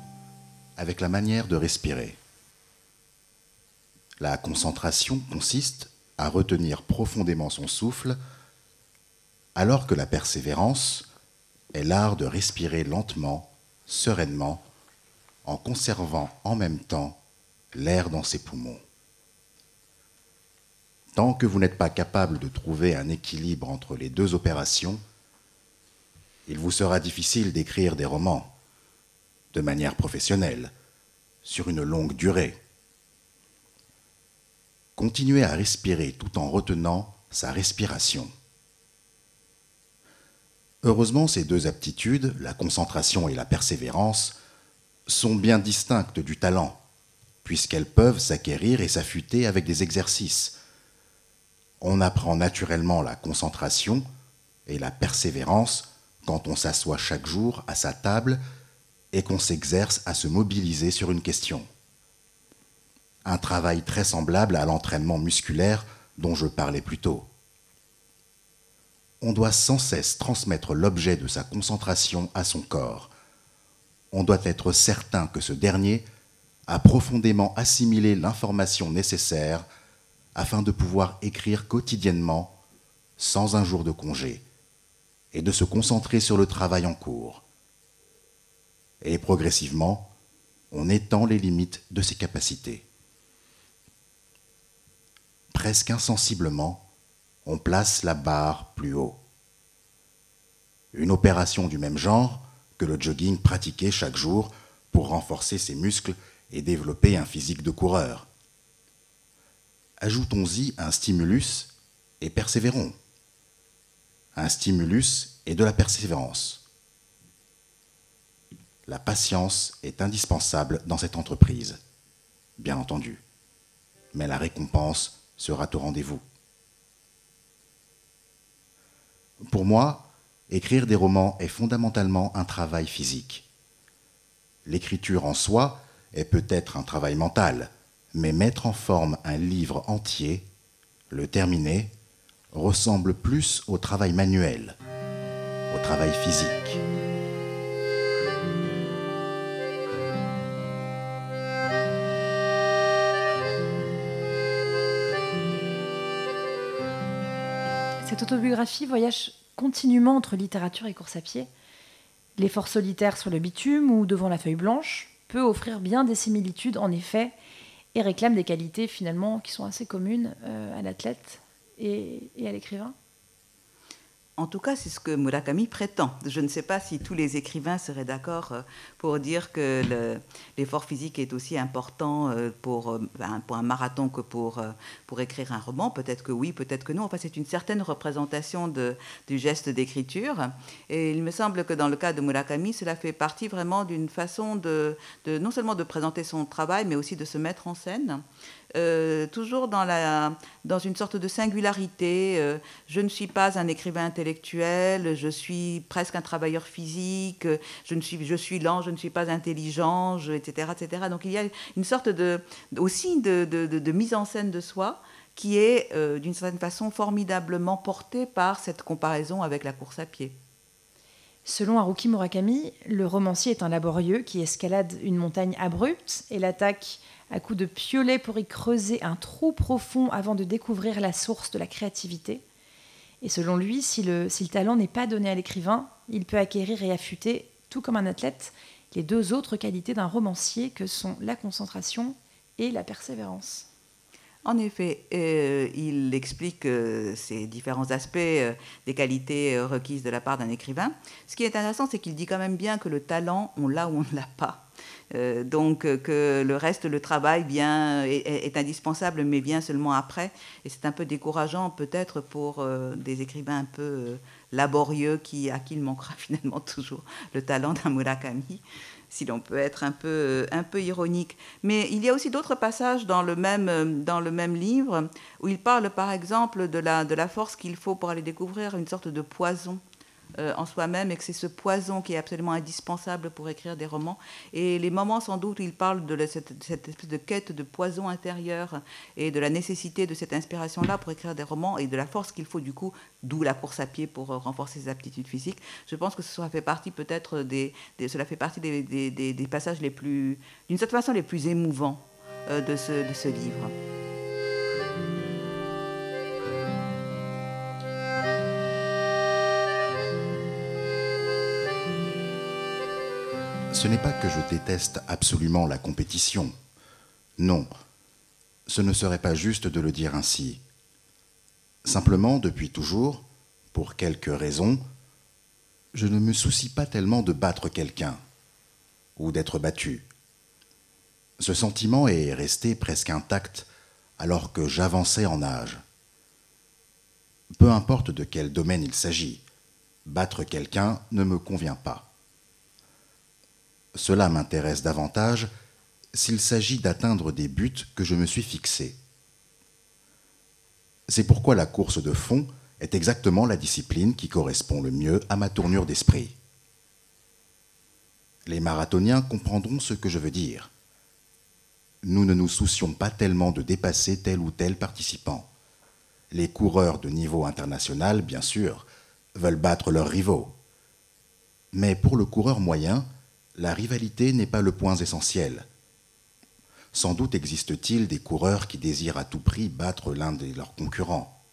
avec 0.78 1.00
la 1.00 1.08
manière 1.08 1.48
de 1.48 1.56
respirer. 1.56 2.16
La 4.20 4.38
concentration 4.38 5.20
consiste 5.32 5.90
à 6.18 6.30
retenir 6.30 6.84
profondément 6.84 7.50
son 7.50 7.68
souffle, 7.68 8.18
alors 9.56 9.88
que 9.88 9.96
la 9.96 10.06
persévérance 10.06 11.10
est 11.74 11.84
l'art 11.84 12.16
de 12.16 12.26
respirer 12.26 12.84
lentement, 12.84 13.52
sereinement, 13.86 14.64
en 15.44 15.58
conservant 15.58 16.30
en 16.44 16.56
même 16.56 16.80
temps 16.80 17.20
l'air 17.74 18.10
dans 18.10 18.24
ses 18.24 18.40
poumons. 18.40 18.80
Tant 21.14 21.34
que 21.34 21.46
vous 21.46 21.60
n'êtes 21.60 21.78
pas 21.78 21.90
capable 21.90 22.40
de 22.40 22.48
trouver 22.48 22.96
un 22.96 23.10
équilibre 23.10 23.70
entre 23.70 23.96
les 23.96 24.10
deux 24.10 24.34
opérations, 24.34 25.00
il 26.48 26.58
vous 26.58 26.72
sera 26.72 27.00
difficile 27.00 27.52
d'écrire 27.52 27.96
des 27.96 28.06
romans 28.06 28.52
de 29.54 29.62
manière 29.62 29.96
professionnelle, 29.96 30.72
sur 31.44 31.70
une 31.70 31.84
longue 31.84 32.14
durée 32.14 32.58
continuer 34.96 35.44
à 35.44 35.56
respirer 35.56 36.14
tout 36.14 36.38
en 36.38 36.50
retenant 36.50 37.14
sa 37.30 37.52
respiration. 37.52 38.30
Heureusement, 40.84 41.28
ces 41.28 41.44
deux 41.44 41.68
aptitudes, 41.68 42.36
la 42.40 42.54
concentration 42.54 43.28
et 43.28 43.36
la 43.36 43.46
persévérance, 43.46 44.36
sont 45.08 45.36
bien 45.36 45.60
distinctes 45.60 46.20
du 46.20 46.38
talent, 46.38 46.80
puisqu'elles 47.44 47.86
peuvent 47.86 48.20
s'acquérir 48.20 48.82
et 48.82 48.88
s'affûter 48.88 49.48
avec 49.48 49.66
des 49.66 49.84
exercices. 49.84 50.60
On 51.82 52.02
apprend 52.02 52.36
naturellement 52.36 53.02
la 53.02 53.16
concentration 53.16 54.04
et 54.68 54.80
la 54.80 54.92
persévérance 54.92 55.90
quand 56.26 56.48
on 56.48 56.56
s'assoit 56.56 56.98
chaque 56.98 57.28
jour 57.28 57.64
à 57.68 57.76
sa 57.76 57.94
table 57.94 58.40
et 59.12 59.24
qu'on 59.24 59.40
s'exerce 59.40 60.02
à 60.06 60.14
se 60.14 60.28
mobiliser 60.28 60.92
sur 60.92 61.12
une 61.12 61.22
question 61.22 61.66
un 63.26 63.38
travail 63.38 63.82
très 63.82 64.04
semblable 64.04 64.56
à 64.56 64.66
l'entraînement 64.66 65.18
musculaire 65.18 65.86
dont 66.18 66.36
je 66.36 66.48
parlais 66.48 66.82
plus 66.82 67.00
tôt. 67.00 67.26
On 69.22 69.34
doit 69.34 69.52
sans 69.52 69.80
cesse 69.80 70.18
transmettre 70.18 70.76
l'objet 70.76 71.18
de 71.18 71.28
sa 71.28 71.44
concentration 71.44 72.30
à 72.36 72.44
son 72.44 72.62
corps. 72.62 73.10
On 74.12 74.24
doit 74.24 74.44
être 74.44 74.72
certain 74.72 75.28
que 75.28 75.42
ce 75.42 75.54
dernier 75.54 76.06
a 76.68 76.80
profondément 76.80 77.54
assimilé 77.56 78.16
l'information 78.16 78.92
nécessaire 78.92 79.66
afin 80.36 80.62
de 80.62 80.72
pouvoir 80.72 81.18
écrire 81.22 81.68
quotidiennement 81.68 82.56
sans 83.18 83.56
un 83.56 83.64
jour 83.64 83.84
de 83.84 83.92
congé 83.92 84.44
et 85.34 85.42
de 85.42 85.52
se 85.52 85.64
concentrer 85.64 86.20
sur 86.20 86.38
le 86.38 86.46
travail 86.46 86.86
en 86.86 86.94
cours. 86.94 87.44
Et 89.02 89.18
progressivement, 89.18 90.10
on 90.72 90.90
étend 90.90 91.26
les 91.26 91.40
limites 91.40 91.84
de 91.92 92.02
ses 92.02 92.16
capacités 92.16 92.86
presque 95.66 95.90
insensiblement, 95.90 96.88
on 97.48 97.58
place 97.58 98.04
la 98.04 98.14
barre 98.14 98.76
plus 98.76 98.94
haut. 98.94 99.18
Une 100.94 101.10
opération 101.10 101.68
du 101.68 101.80
même 101.80 101.98
genre 101.98 102.40
que 102.78 102.86
le 102.86 103.02
jogging 103.02 103.40
pratiqué 103.40 103.90
chaque 103.90 104.16
jour 104.16 104.54
pour 104.92 105.08
renforcer 105.08 105.58
ses 105.58 105.74
muscles 105.74 106.14
et 106.52 106.62
développer 106.62 107.18
un 107.18 107.26
physique 107.26 107.64
de 107.64 107.72
coureur. 107.72 108.28
Ajoutons-y 109.98 110.76
un 110.78 110.92
stimulus 110.92 111.70
et 112.22 112.30
persévérons. 112.30 112.94
Un 114.36 114.50
stimulus 114.50 115.40
et 115.48 115.56
de 115.56 115.64
la 115.64 115.74
persévérance. 115.74 116.70
La 118.86 119.00
patience 119.00 119.80
est 119.82 120.04
indispensable 120.04 120.84
dans 120.86 121.00
cette 121.00 121.16
entreprise, 121.16 121.80
bien 122.60 122.78
entendu, 122.78 123.20
mais 124.14 124.28
la 124.28 124.38
récompense 124.38 125.25
sera 125.38 125.68
au 125.74 125.80
rendez-vous. 125.80 126.20
Pour 129.52 129.66
moi, 129.66 130.12
écrire 130.50 130.88
des 130.88 130.96
romans 130.96 131.38
est 131.40 131.48
fondamentalement 131.48 132.36
un 132.36 132.46
travail 132.46 132.88
physique. 132.88 133.50
L'écriture 134.66 135.26
en 135.26 135.34
soi 135.34 135.82
est 136.14 136.26
peut-être 136.26 136.78
un 136.78 136.84
travail 136.84 137.16
mental, 137.16 137.70
mais 138.14 138.32
mettre 138.32 138.66
en 138.66 138.74
forme 138.74 139.18
un 139.24 139.38
livre 139.38 139.84
entier, 139.88 140.46
le 141.10 141.28
terminer, 141.28 141.92
ressemble 142.52 143.14
plus 143.14 143.62
au 143.68 143.78
travail 143.78 144.14
manuel, 144.14 144.76
au 145.76 145.84
travail 145.84 146.14
physique. 146.24 146.85
Cette 158.06 158.22
autobiographie 158.22 158.86
voyage 158.86 159.32
continuellement 159.56 160.16
entre 160.16 160.36
littérature 160.36 160.86
et 160.86 160.94
course 160.94 161.16
à 161.16 161.22
pied. 161.22 161.48
L'effort 162.38 162.68
solitaire 162.68 163.18
sur 163.18 163.32
le 163.32 163.40
bitume 163.40 163.90
ou 163.90 164.06
devant 164.06 164.30
la 164.30 164.38
feuille 164.38 164.56
blanche 164.56 165.10
peut 165.28 165.42
offrir 165.42 165.80
bien 165.80 166.04
des 166.04 166.14
similitudes 166.14 166.78
en 166.78 166.92
effet 166.92 167.32
et 167.96 168.04
réclame 168.04 168.36
des 168.36 168.44
qualités 168.44 168.86
finalement 168.86 169.40
qui 169.40 169.52
sont 169.52 169.66
assez 169.66 169.88
communes 169.88 170.36
euh, 170.44 170.80
à 170.80 170.84
l'athlète 170.84 171.42
et, 171.80 172.30
à 172.46 172.52
l'écrivain. 172.52 172.94
En 174.38 174.48
tout 174.48 174.60
cas, 174.60 174.76
c'est 174.76 174.90
ce 174.90 175.00
que 175.00 175.16
Murakami 175.16 175.66
prétend. 175.66 176.12
Je 176.26 176.42
ne 176.42 176.50
sais 176.50 176.62
pas 176.62 176.82
si 176.82 177.00
tous 177.00 177.14
les 177.14 177.38
écrivains 177.38 177.78
seraient 177.78 178.04
d'accord 178.04 178.52
euh, 178.52 178.62
pour 178.98 179.18
dire 179.18 179.54
que 179.54 179.82
l'effort 180.58 180.84
physique 180.84 181.20
est 181.20 181.32
aussi 181.32 181.58
important 181.58 182.30
euh, 182.32 182.50
pour, 182.62 182.92
euh, 182.92 183.10
ben, 183.18 183.42
pour, 183.48 183.56
un 183.56 183.62
marathon 183.62 184.10
que 184.10 184.20
pour, 184.20 184.62
pour 185.08 185.22
écrire 185.22 185.54
un 185.54 185.60
roman. 185.60 185.90
Peut-être 185.90 186.22
que 186.22 186.34
oui, 186.34 186.52
peut-être 186.52 186.84
que 186.84 186.92
non. 186.92 187.04
Enfin, 187.04 187.16
c'est 187.18 187.38
une 187.38 187.46
certaine 187.46 187.82
représentation 187.82 188.68
du 188.68 189.38
geste 189.38 189.70
d'écriture. 189.70 190.50
Et 190.90 191.12
il 191.12 191.24
me 191.24 191.32
semble 191.32 191.64
que 191.64 191.74
dans 191.74 191.88
le 191.88 191.96
cas 191.96 192.12
de 192.12 192.20
Murakami, 192.20 192.74
cela 192.74 192.98
fait 192.98 193.14
partie 193.14 193.48
vraiment 193.48 193.86
d'une 193.86 194.10
façon 194.10 194.58
de, 194.58 194.98
non 195.28 195.52
seulement 195.52 195.76
de 195.76 195.84
présenter 195.84 196.26
son 196.26 196.44
travail, 196.44 196.84
mais 196.84 196.96
aussi 196.96 197.16
de 197.16 197.24
se 197.24 197.38
mettre 197.38 197.68
en 197.68 197.74
scène. 197.74 198.22
Euh, 198.76 199.26
toujours 199.28 199.70
dans, 199.70 200.80
une 200.80 200.96
sorte 200.96 201.16
de 201.16 201.28
singularité. 201.30 202.36
Euh, 202.40 202.58
je 202.88 203.00
ne 203.00 203.08
suis 203.08 203.28
pas 203.28 203.58
un 203.58 203.68
écrivain 203.68 204.06
intellectuel, 204.06 205.16
je 205.16 205.30
suis 205.30 205.86
presque 205.88 206.16
un 206.16 206.22
travailleur 206.22 206.64
physique, 206.64 207.48
je, 207.86 208.00
suis, 208.00 208.26
je 208.26 208.64
lent, 208.64 208.82
je 208.82 208.92
ne 208.92 208.98
suis 208.98 209.10
pas 209.10 209.30
intelligent, 209.30 210.20
etc., 210.20 210.68
etc. 210.74 211.04
Donc 211.10 211.24
il 211.24 211.32
y 211.32 211.38
a 211.38 211.44
une 211.78 211.84
sorte 211.86 212.10
de, 212.10 212.42
aussi 212.78 213.22
de, 213.22 213.92
mise 213.92 214.14
en 214.14 214.26
scène 214.26 214.52
de 214.52 214.60
soi 214.60 215.02
qui 215.36 215.58
est 215.58 215.90
euh, 215.94 216.20
d'une 216.20 216.34
certaine 216.34 216.60
façon 216.60 216.92
formidablement 216.92 217.78
portée 217.78 218.26
par 218.26 218.60
cette 218.60 218.84
comparaison 218.84 219.42
avec 219.42 219.64
la 219.64 219.74
course 219.74 220.00
à 220.00 220.06
pied. 220.06 220.34
Selon 221.48 221.78
Haruki 221.78 222.08
Murakami, 222.08 222.74
le 222.88 223.06
romancier 223.06 223.52
est 223.52 223.62
un 223.62 223.70
laborieux 223.70 224.24
qui 224.24 224.42
escalade 224.42 224.98
une 225.04 225.16
montagne 225.16 225.56
abrupte 225.60 226.26
et 226.32 226.40
l'attaque 226.40 226.98
à 227.30 227.40
coups 227.40 227.60
de 227.60 227.68
piolet 227.68 228.18
pour 228.18 228.40
y 228.40 228.46
creuser 228.48 229.02
un 229.04 229.16
trou 229.16 229.52
profond 229.52 230.10
avant 230.10 230.34
de 230.34 230.44
découvrir 230.44 231.00
la 231.00 231.14
source 231.14 231.52
de 231.52 231.60
la 231.60 231.68
créativité. 231.68 232.42
Et 233.22 233.30
selon 233.30 233.58
lui, 233.58 233.84
si 233.84 234.02
le, 234.02 234.28
si 234.28 234.44
le 234.44 234.50
talent 234.50 234.76
n'est 234.76 234.88
pas 234.88 235.06
donné 235.06 235.30
à 235.30 235.36
l'écrivain, 235.36 235.88
il 236.10 236.26
peut 236.26 236.40
acquérir 236.40 236.82
et 236.82 236.92
affûter, 236.92 237.48
tout 237.70 237.80
comme 237.80 237.96
un 237.96 238.08
athlète, 238.08 238.52
les 238.96 239.04
deux 239.04 239.32
autres 239.32 239.56
qualités 239.56 239.94
d'un 239.94 240.08
romancier 240.08 240.72
que 240.72 240.88
sont 240.88 241.16
la 241.22 241.36
concentration 241.36 242.16
et 242.58 242.72
la 242.72 242.84
persévérance. 242.84 243.68
En 244.48 244.60
effet, 244.60 245.08
euh, 245.12 245.68
il 245.74 246.14
explique 246.14 246.68
euh, 246.68 247.16
ces 247.16 247.48
différents 247.48 247.90
aspects 247.90 248.18
euh, 248.18 248.54
des 248.86 248.94
qualités 248.94 249.60
requises 249.60 250.04
de 250.04 250.12
la 250.12 250.22
part 250.22 250.38
d'un 250.38 250.50
écrivain. 250.50 250.92
Ce 251.26 251.36
qui 251.36 251.44
est 251.44 251.48
intéressant, 251.48 251.88
c'est 251.88 251.98
qu'il 251.98 252.14
dit 252.14 252.28
quand 252.28 252.38
même 252.38 252.56
bien 252.56 252.78
que 252.78 252.88
le 252.88 253.00
talent, 253.00 253.52
on 253.58 253.68
l'a 253.68 253.88
ou 253.88 253.98
on 253.98 254.02
ne 254.02 254.16
l'a 254.16 254.28
pas. 254.38 254.62
donc 255.46 255.80
que 256.04 256.44
le 256.46 256.56
reste, 256.58 256.86
le 256.86 257.00
travail, 257.00 257.44
bien, 257.44 258.04
est, 258.04 258.56
indispensable, 258.58 259.24
mais 259.24 259.40
vient 259.40 259.62
seulement 259.62 259.94
après. 259.94 260.32
Et 260.64 260.70
c'est 260.70 260.86
un 260.86 260.92
peu 260.92 261.06
décourageant 261.06 261.72
peut-être 261.72 262.22
pour 262.22 262.66
des 262.96 263.22
écrivains 263.22 263.60
un 263.60 263.66
peu 263.66 264.18
laborieux 264.52 265.18
qui, 265.18 265.50
à 265.50 265.60
qui 265.60 265.76
il 265.76 265.82
manquera 265.82 266.14
finalement 266.18 266.60
toujours 266.60 267.04
le 267.34 267.42
talent 267.42 267.74
d'un 267.74 267.90
Murakami 267.90 268.62
si 269.16 269.24
l'on 269.24 269.40
peut 269.40 269.58
être 269.58 269.86
un 269.86 269.94
peu, 269.94 270.08
euh, 270.08 270.46
un 270.52 270.64
peu 270.64 270.82
ironique. 270.82 271.38
Mais 271.64 271.88
il 271.90 272.04
y 272.04 272.10
a 272.10 272.14
aussi 272.14 272.30
d'autres 272.30 272.56
passages 272.56 273.06
dans 273.06 273.24
le, 273.24 273.38
même, 273.38 273.70
euh, 273.70 273.86
dans 273.86 274.20
le 274.20 274.30
même 274.30 274.56
livre 274.56 275.08
où 275.40 275.48
il 275.48 275.58
parle 275.58 275.90
par 275.90 276.12
exemple 276.12 276.68
de 276.68 276.80
la, 276.80 277.06
de 277.06 277.16
la 277.16 277.30
force 277.30 277.56
qu'il 277.56 277.78
faut 277.78 277.96
pour 277.96 278.10
aller 278.10 278.22
découvrir 278.22 278.76
une 278.76 278.88
sorte 278.88 279.08
de 279.08 279.22
poison 279.22 279.80
euh, 280.40 280.54
en 280.58 280.66
soi-même 280.66 281.12
et 281.12 281.16
que 281.16 281.24
c'est 281.24 281.34
ce 281.34 281.48
poison 281.48 282.02
qui 282.02 282.14
est 282.14 282.18
absolument 282.18 282.52
indispensable 282.52 283.30
pour 283.30 283.50
écrire 283.50 283.78
des 283.78 283.86
romans. 283.86 284.18
Et 284.54 284.80
les 284.80 284.90
moments 284.90 285.20
sans 285.20 285.38
doute 285.38 285.60
où 285.60 285.64
il 285.64 285.74
parle 285.74 286.06
de 286.06 286.26
cette, 286.26 286.52
espèce 286.70 287.08
de 287.08 287.18
quête 287.18 287.52
de 287.52 287.64
poison 287.64 288.10
intérieur 288.10 288.82
et 289.18 289.32
de 289.32 289.40
la 289.40 289.50
nécessité 289.50 290.08
de 290.08 290.14
cette 290.14 290.34
inspiration-là 290.34 290.98
pour 290.98 291.12
écrire 291.12 291.36
des 291.36 291.44
romans 291.44 291.78
et 291.78 291.88
de 291.88 291.98
la 291.98 292.06
force 292.06 292.32
qu'il 292.32 292.46
faut 292.46 292.60
du 292.60 292.74
coup, 292.74 292.94
d'où 293.24 293.44
la 293.44 293.54
course 293.54 293.80
à 293.80 293.86
pied 293.86 294.08
pour 294.08 294.28
renforcer 294.28 294.80
ses 294.80 294.90
aptitudes 294.90 295.28
physiques. 295.28 295.60
Je 295.88 295.96
pense 295.96 296.16
que 296.16 296.24
cela 296.24 296.50
fait 296.50 296.62
partie 296.62 296.92
peut-être 296.92 297.42
des, 297.42 297.74
cela 298.08 298.26
fait 298.26 298.36
partie 298.36 298.60
des, 298.60 299.48
passages 299.50 299.82
les 299.82 299.92
plus, 299.92 300.38
d'une 300.68 300.78
certaine 300.78 301.00
façon, 301.00 301.14
les 301.14 301.24
plus 301.24 301.48
émouvants 301.48 302.00
euh, 302.50 302.62
de 302.62 302.76
ce 302.76 303.28
livre. 303.28 303.70
Ce 313.86 313.90
n'est 313.92 314.00
pas 314.00 314.14
que 314.14 314.28
je 314.28 314.40
déteste 314.50 315.00
absolument 315.08 315.68
la 315.68 315.78
compétition. 315.78 316.52
Non, 317.38 317.68
ce 318.66 318.82
ne 318.82 318.94
serait 318.94 319.22
pas 319.22 319.36
juste 319.36 319.68
de 319.68 319.80
le 319.80 319.92
dire 319.92 320.16
ainsi. 320.16 320.60
Simplement, 321.84 322.40
depuis 322.40 322.72
toujours, 322.72 323.24
pour 323.74 323.96
quelques 323.96 324.36
raisons, 324.36 324.80
je 325.94 326.08
ne 326.08 326.18
me 326.18 326.34
soucie 326.34 326.70
pas 326.70 326.88
tellement 326.88 327.22
de 327.22 327.32
battre 327.32 327.70
quelqu'un 327.70 328.18
ou 329.18 329.32
d'être 329.32 329.60
battu. 329.60 330.04
Ce 331.38 331.54
sentiment 331.54 332.08
est 332.08 332.34
resté 332.34 332.74
presque 332.74 333.12
intact 333.12 333.68
alors 334.18 334.52
que 334.52 334.68
j'avançais 334.68 335.28
en 335.28 335.44
âge. 335.44 335.78
Peu 337.60 337.70
importe 337.70 338.10
de 338.10 338.24
quel 338.24 338.52
domaine 338.52 338.82
il 338.82 338.96
s'agit, 338.96 339.42
battre 340.08 340.44
quelqu'un 340.44 341.00
ne 341.12 341.24
me 341.24 341.38
convient 341.38 341.76
pas. 341.76 342.05
Cela 343.96 344.30
m'intéresse 344.30 344.84
davantage 344.84 345.48
s'il 346.14 346.40
s'agit 346.40 346.80
d'atteindre 346.80 347.32
des 347.32 347.48
buts 347.48 347.86
que 347.96 348.04
je 348.04 348.16
me 348.16 348.26
suis 348.26 348.44
fixés. 348.44 348.96
C'est 351.08 351.26
pourquoi 351.26 351.56
la 351.56 351.66
course 351.66 352.02
de 352.02 352.14
fond 352.14 352.48
est 352.80 352.96
exactement 352.96 353.46
la 353.46 353.58
discipline 353.58 354.16
qui 354.16 354.28
correspond 354.28 354.82
le 354.82 354.92
mieux 354.92 355.20
à 355.30 355.36
ma 355.36 355.50
tournure 355.50 355.86
d'esprit. 355.86 356.36
Les 358.48 358.60
marathoniens 358.60 359.22
comprendront 359.22 359.80
ce 359.80 359.94
que 359.94 360.10
je 360.10 360.20
veux 360.20 360.32
dire. 360.32 360.72
Nous 362.04 362.26
ne 362.26 362.34
nous 362.34 362.48
soucions 362.48 362.94
pas 362.94 363.10
tellement 363.10 363.52
de 363.52 363.62
dépasser 363.62 364.22
tel 364.22 364.40
ou 364.40 364.52
tel 364.52 364.76
participant. 364.76 365.50
Les 366.32 366.50
coureurs 366.50 367.00
de 367.00 367.10
niveau 367.10 367.46
international, 367.46 368.22
bien 368.22 368.42
sûr, 368.42 368.86
veulent 369.36 369.56
battre 369.56 369.92
leurs 369.92 370.10
rivaux. 370.10 370.54
Mais 371.72 371.96
pour 371.96 372.18
le 372.18 372.26
coureur 372.26 372.60
moyen, 372.60 373.06
la 373.58 373.74
rivalité 373.74 374.34
n'est 374.34 374.46
pas 374.46 374.62
le 374.62 374.72
point 374.72 374.96
essentiel. 374.96 375.66
Sans 376.92 377.14
doute 377.14 377.36
existe-t-il 377.36 378.08
des 378.08 378.20
coureurs 378.20 378.68
qui 378.68 378.78
désirent 378.78 379.18
à 379.18 379.26
tout 379.26 379.40
prix 379.40 379.70
battre 379.70 380.14
l'un 380.14 380.32
de 380.32 380.54
leurs 380.54 380.76
concurrents. 380.76 381.44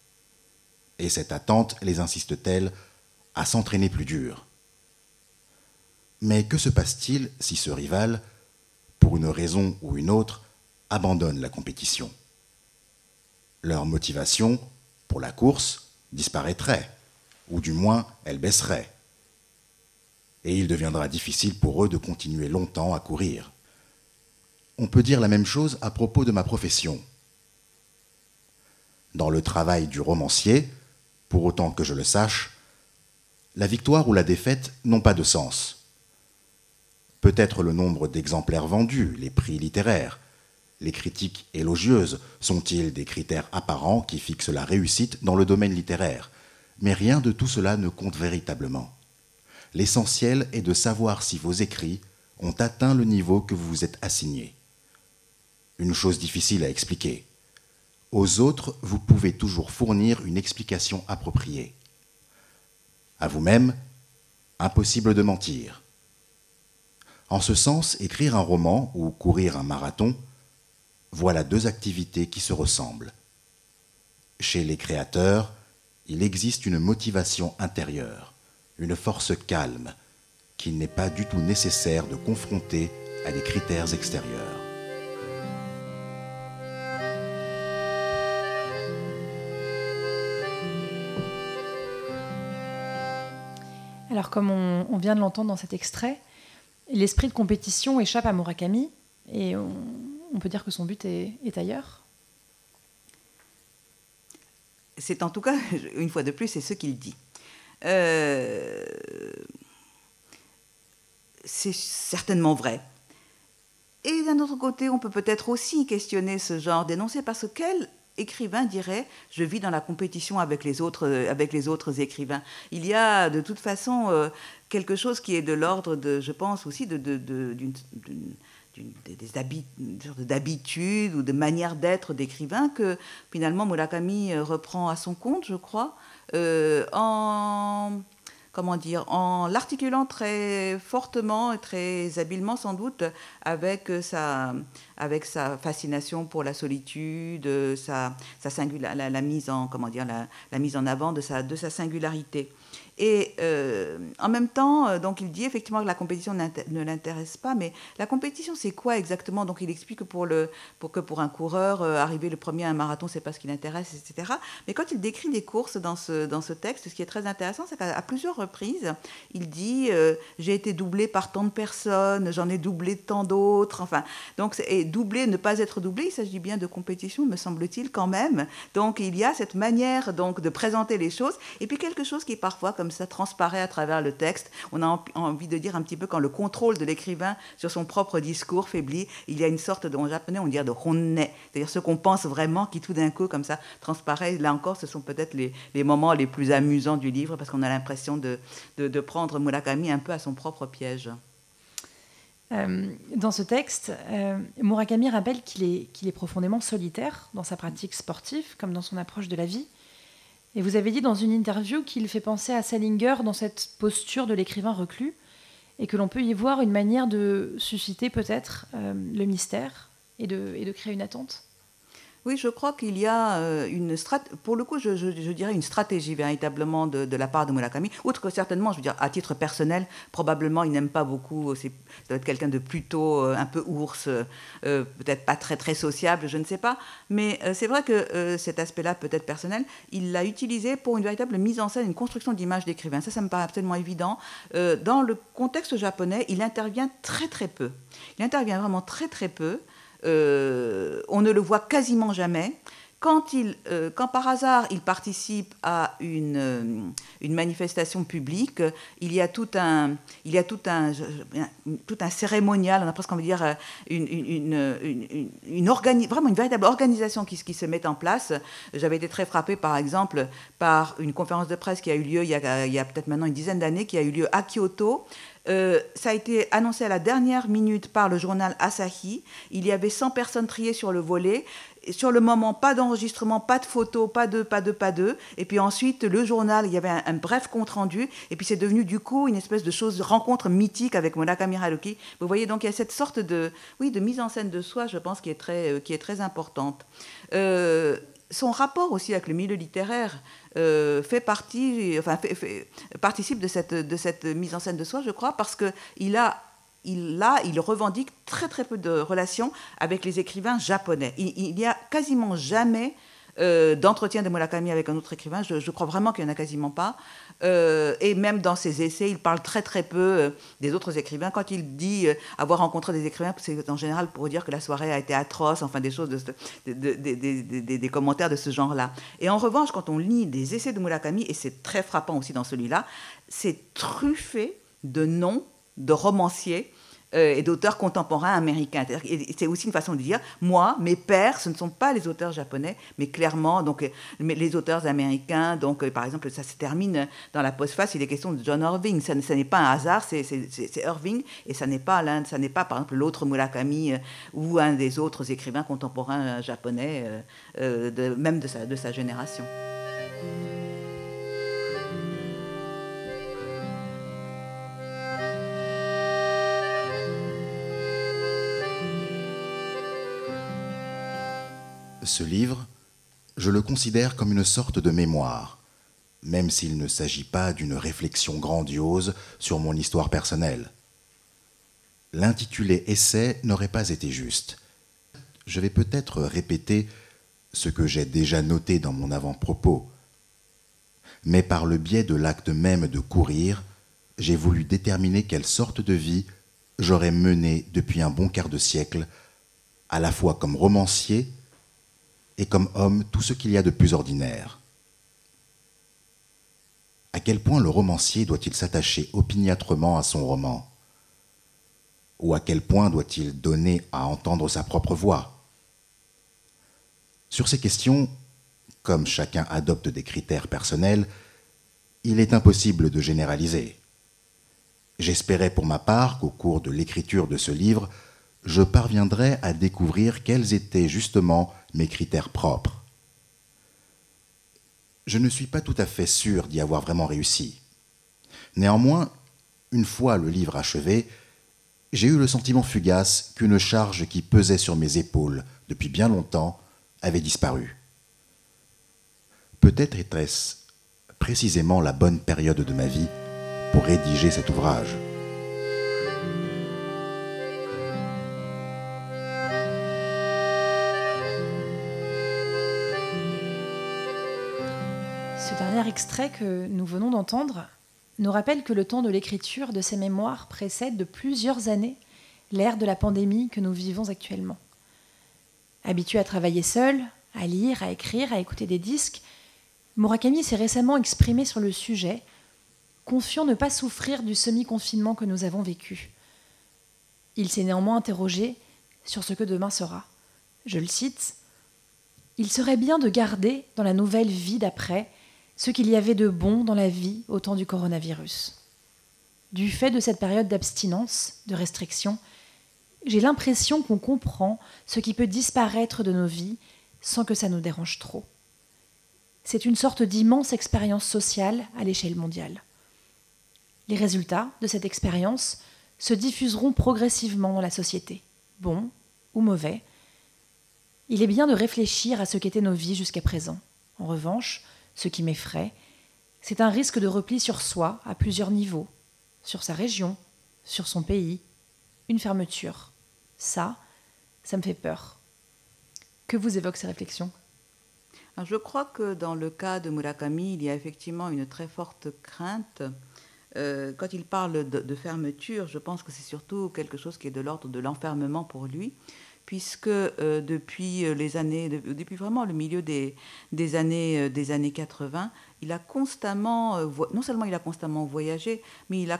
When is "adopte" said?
419.49-419.89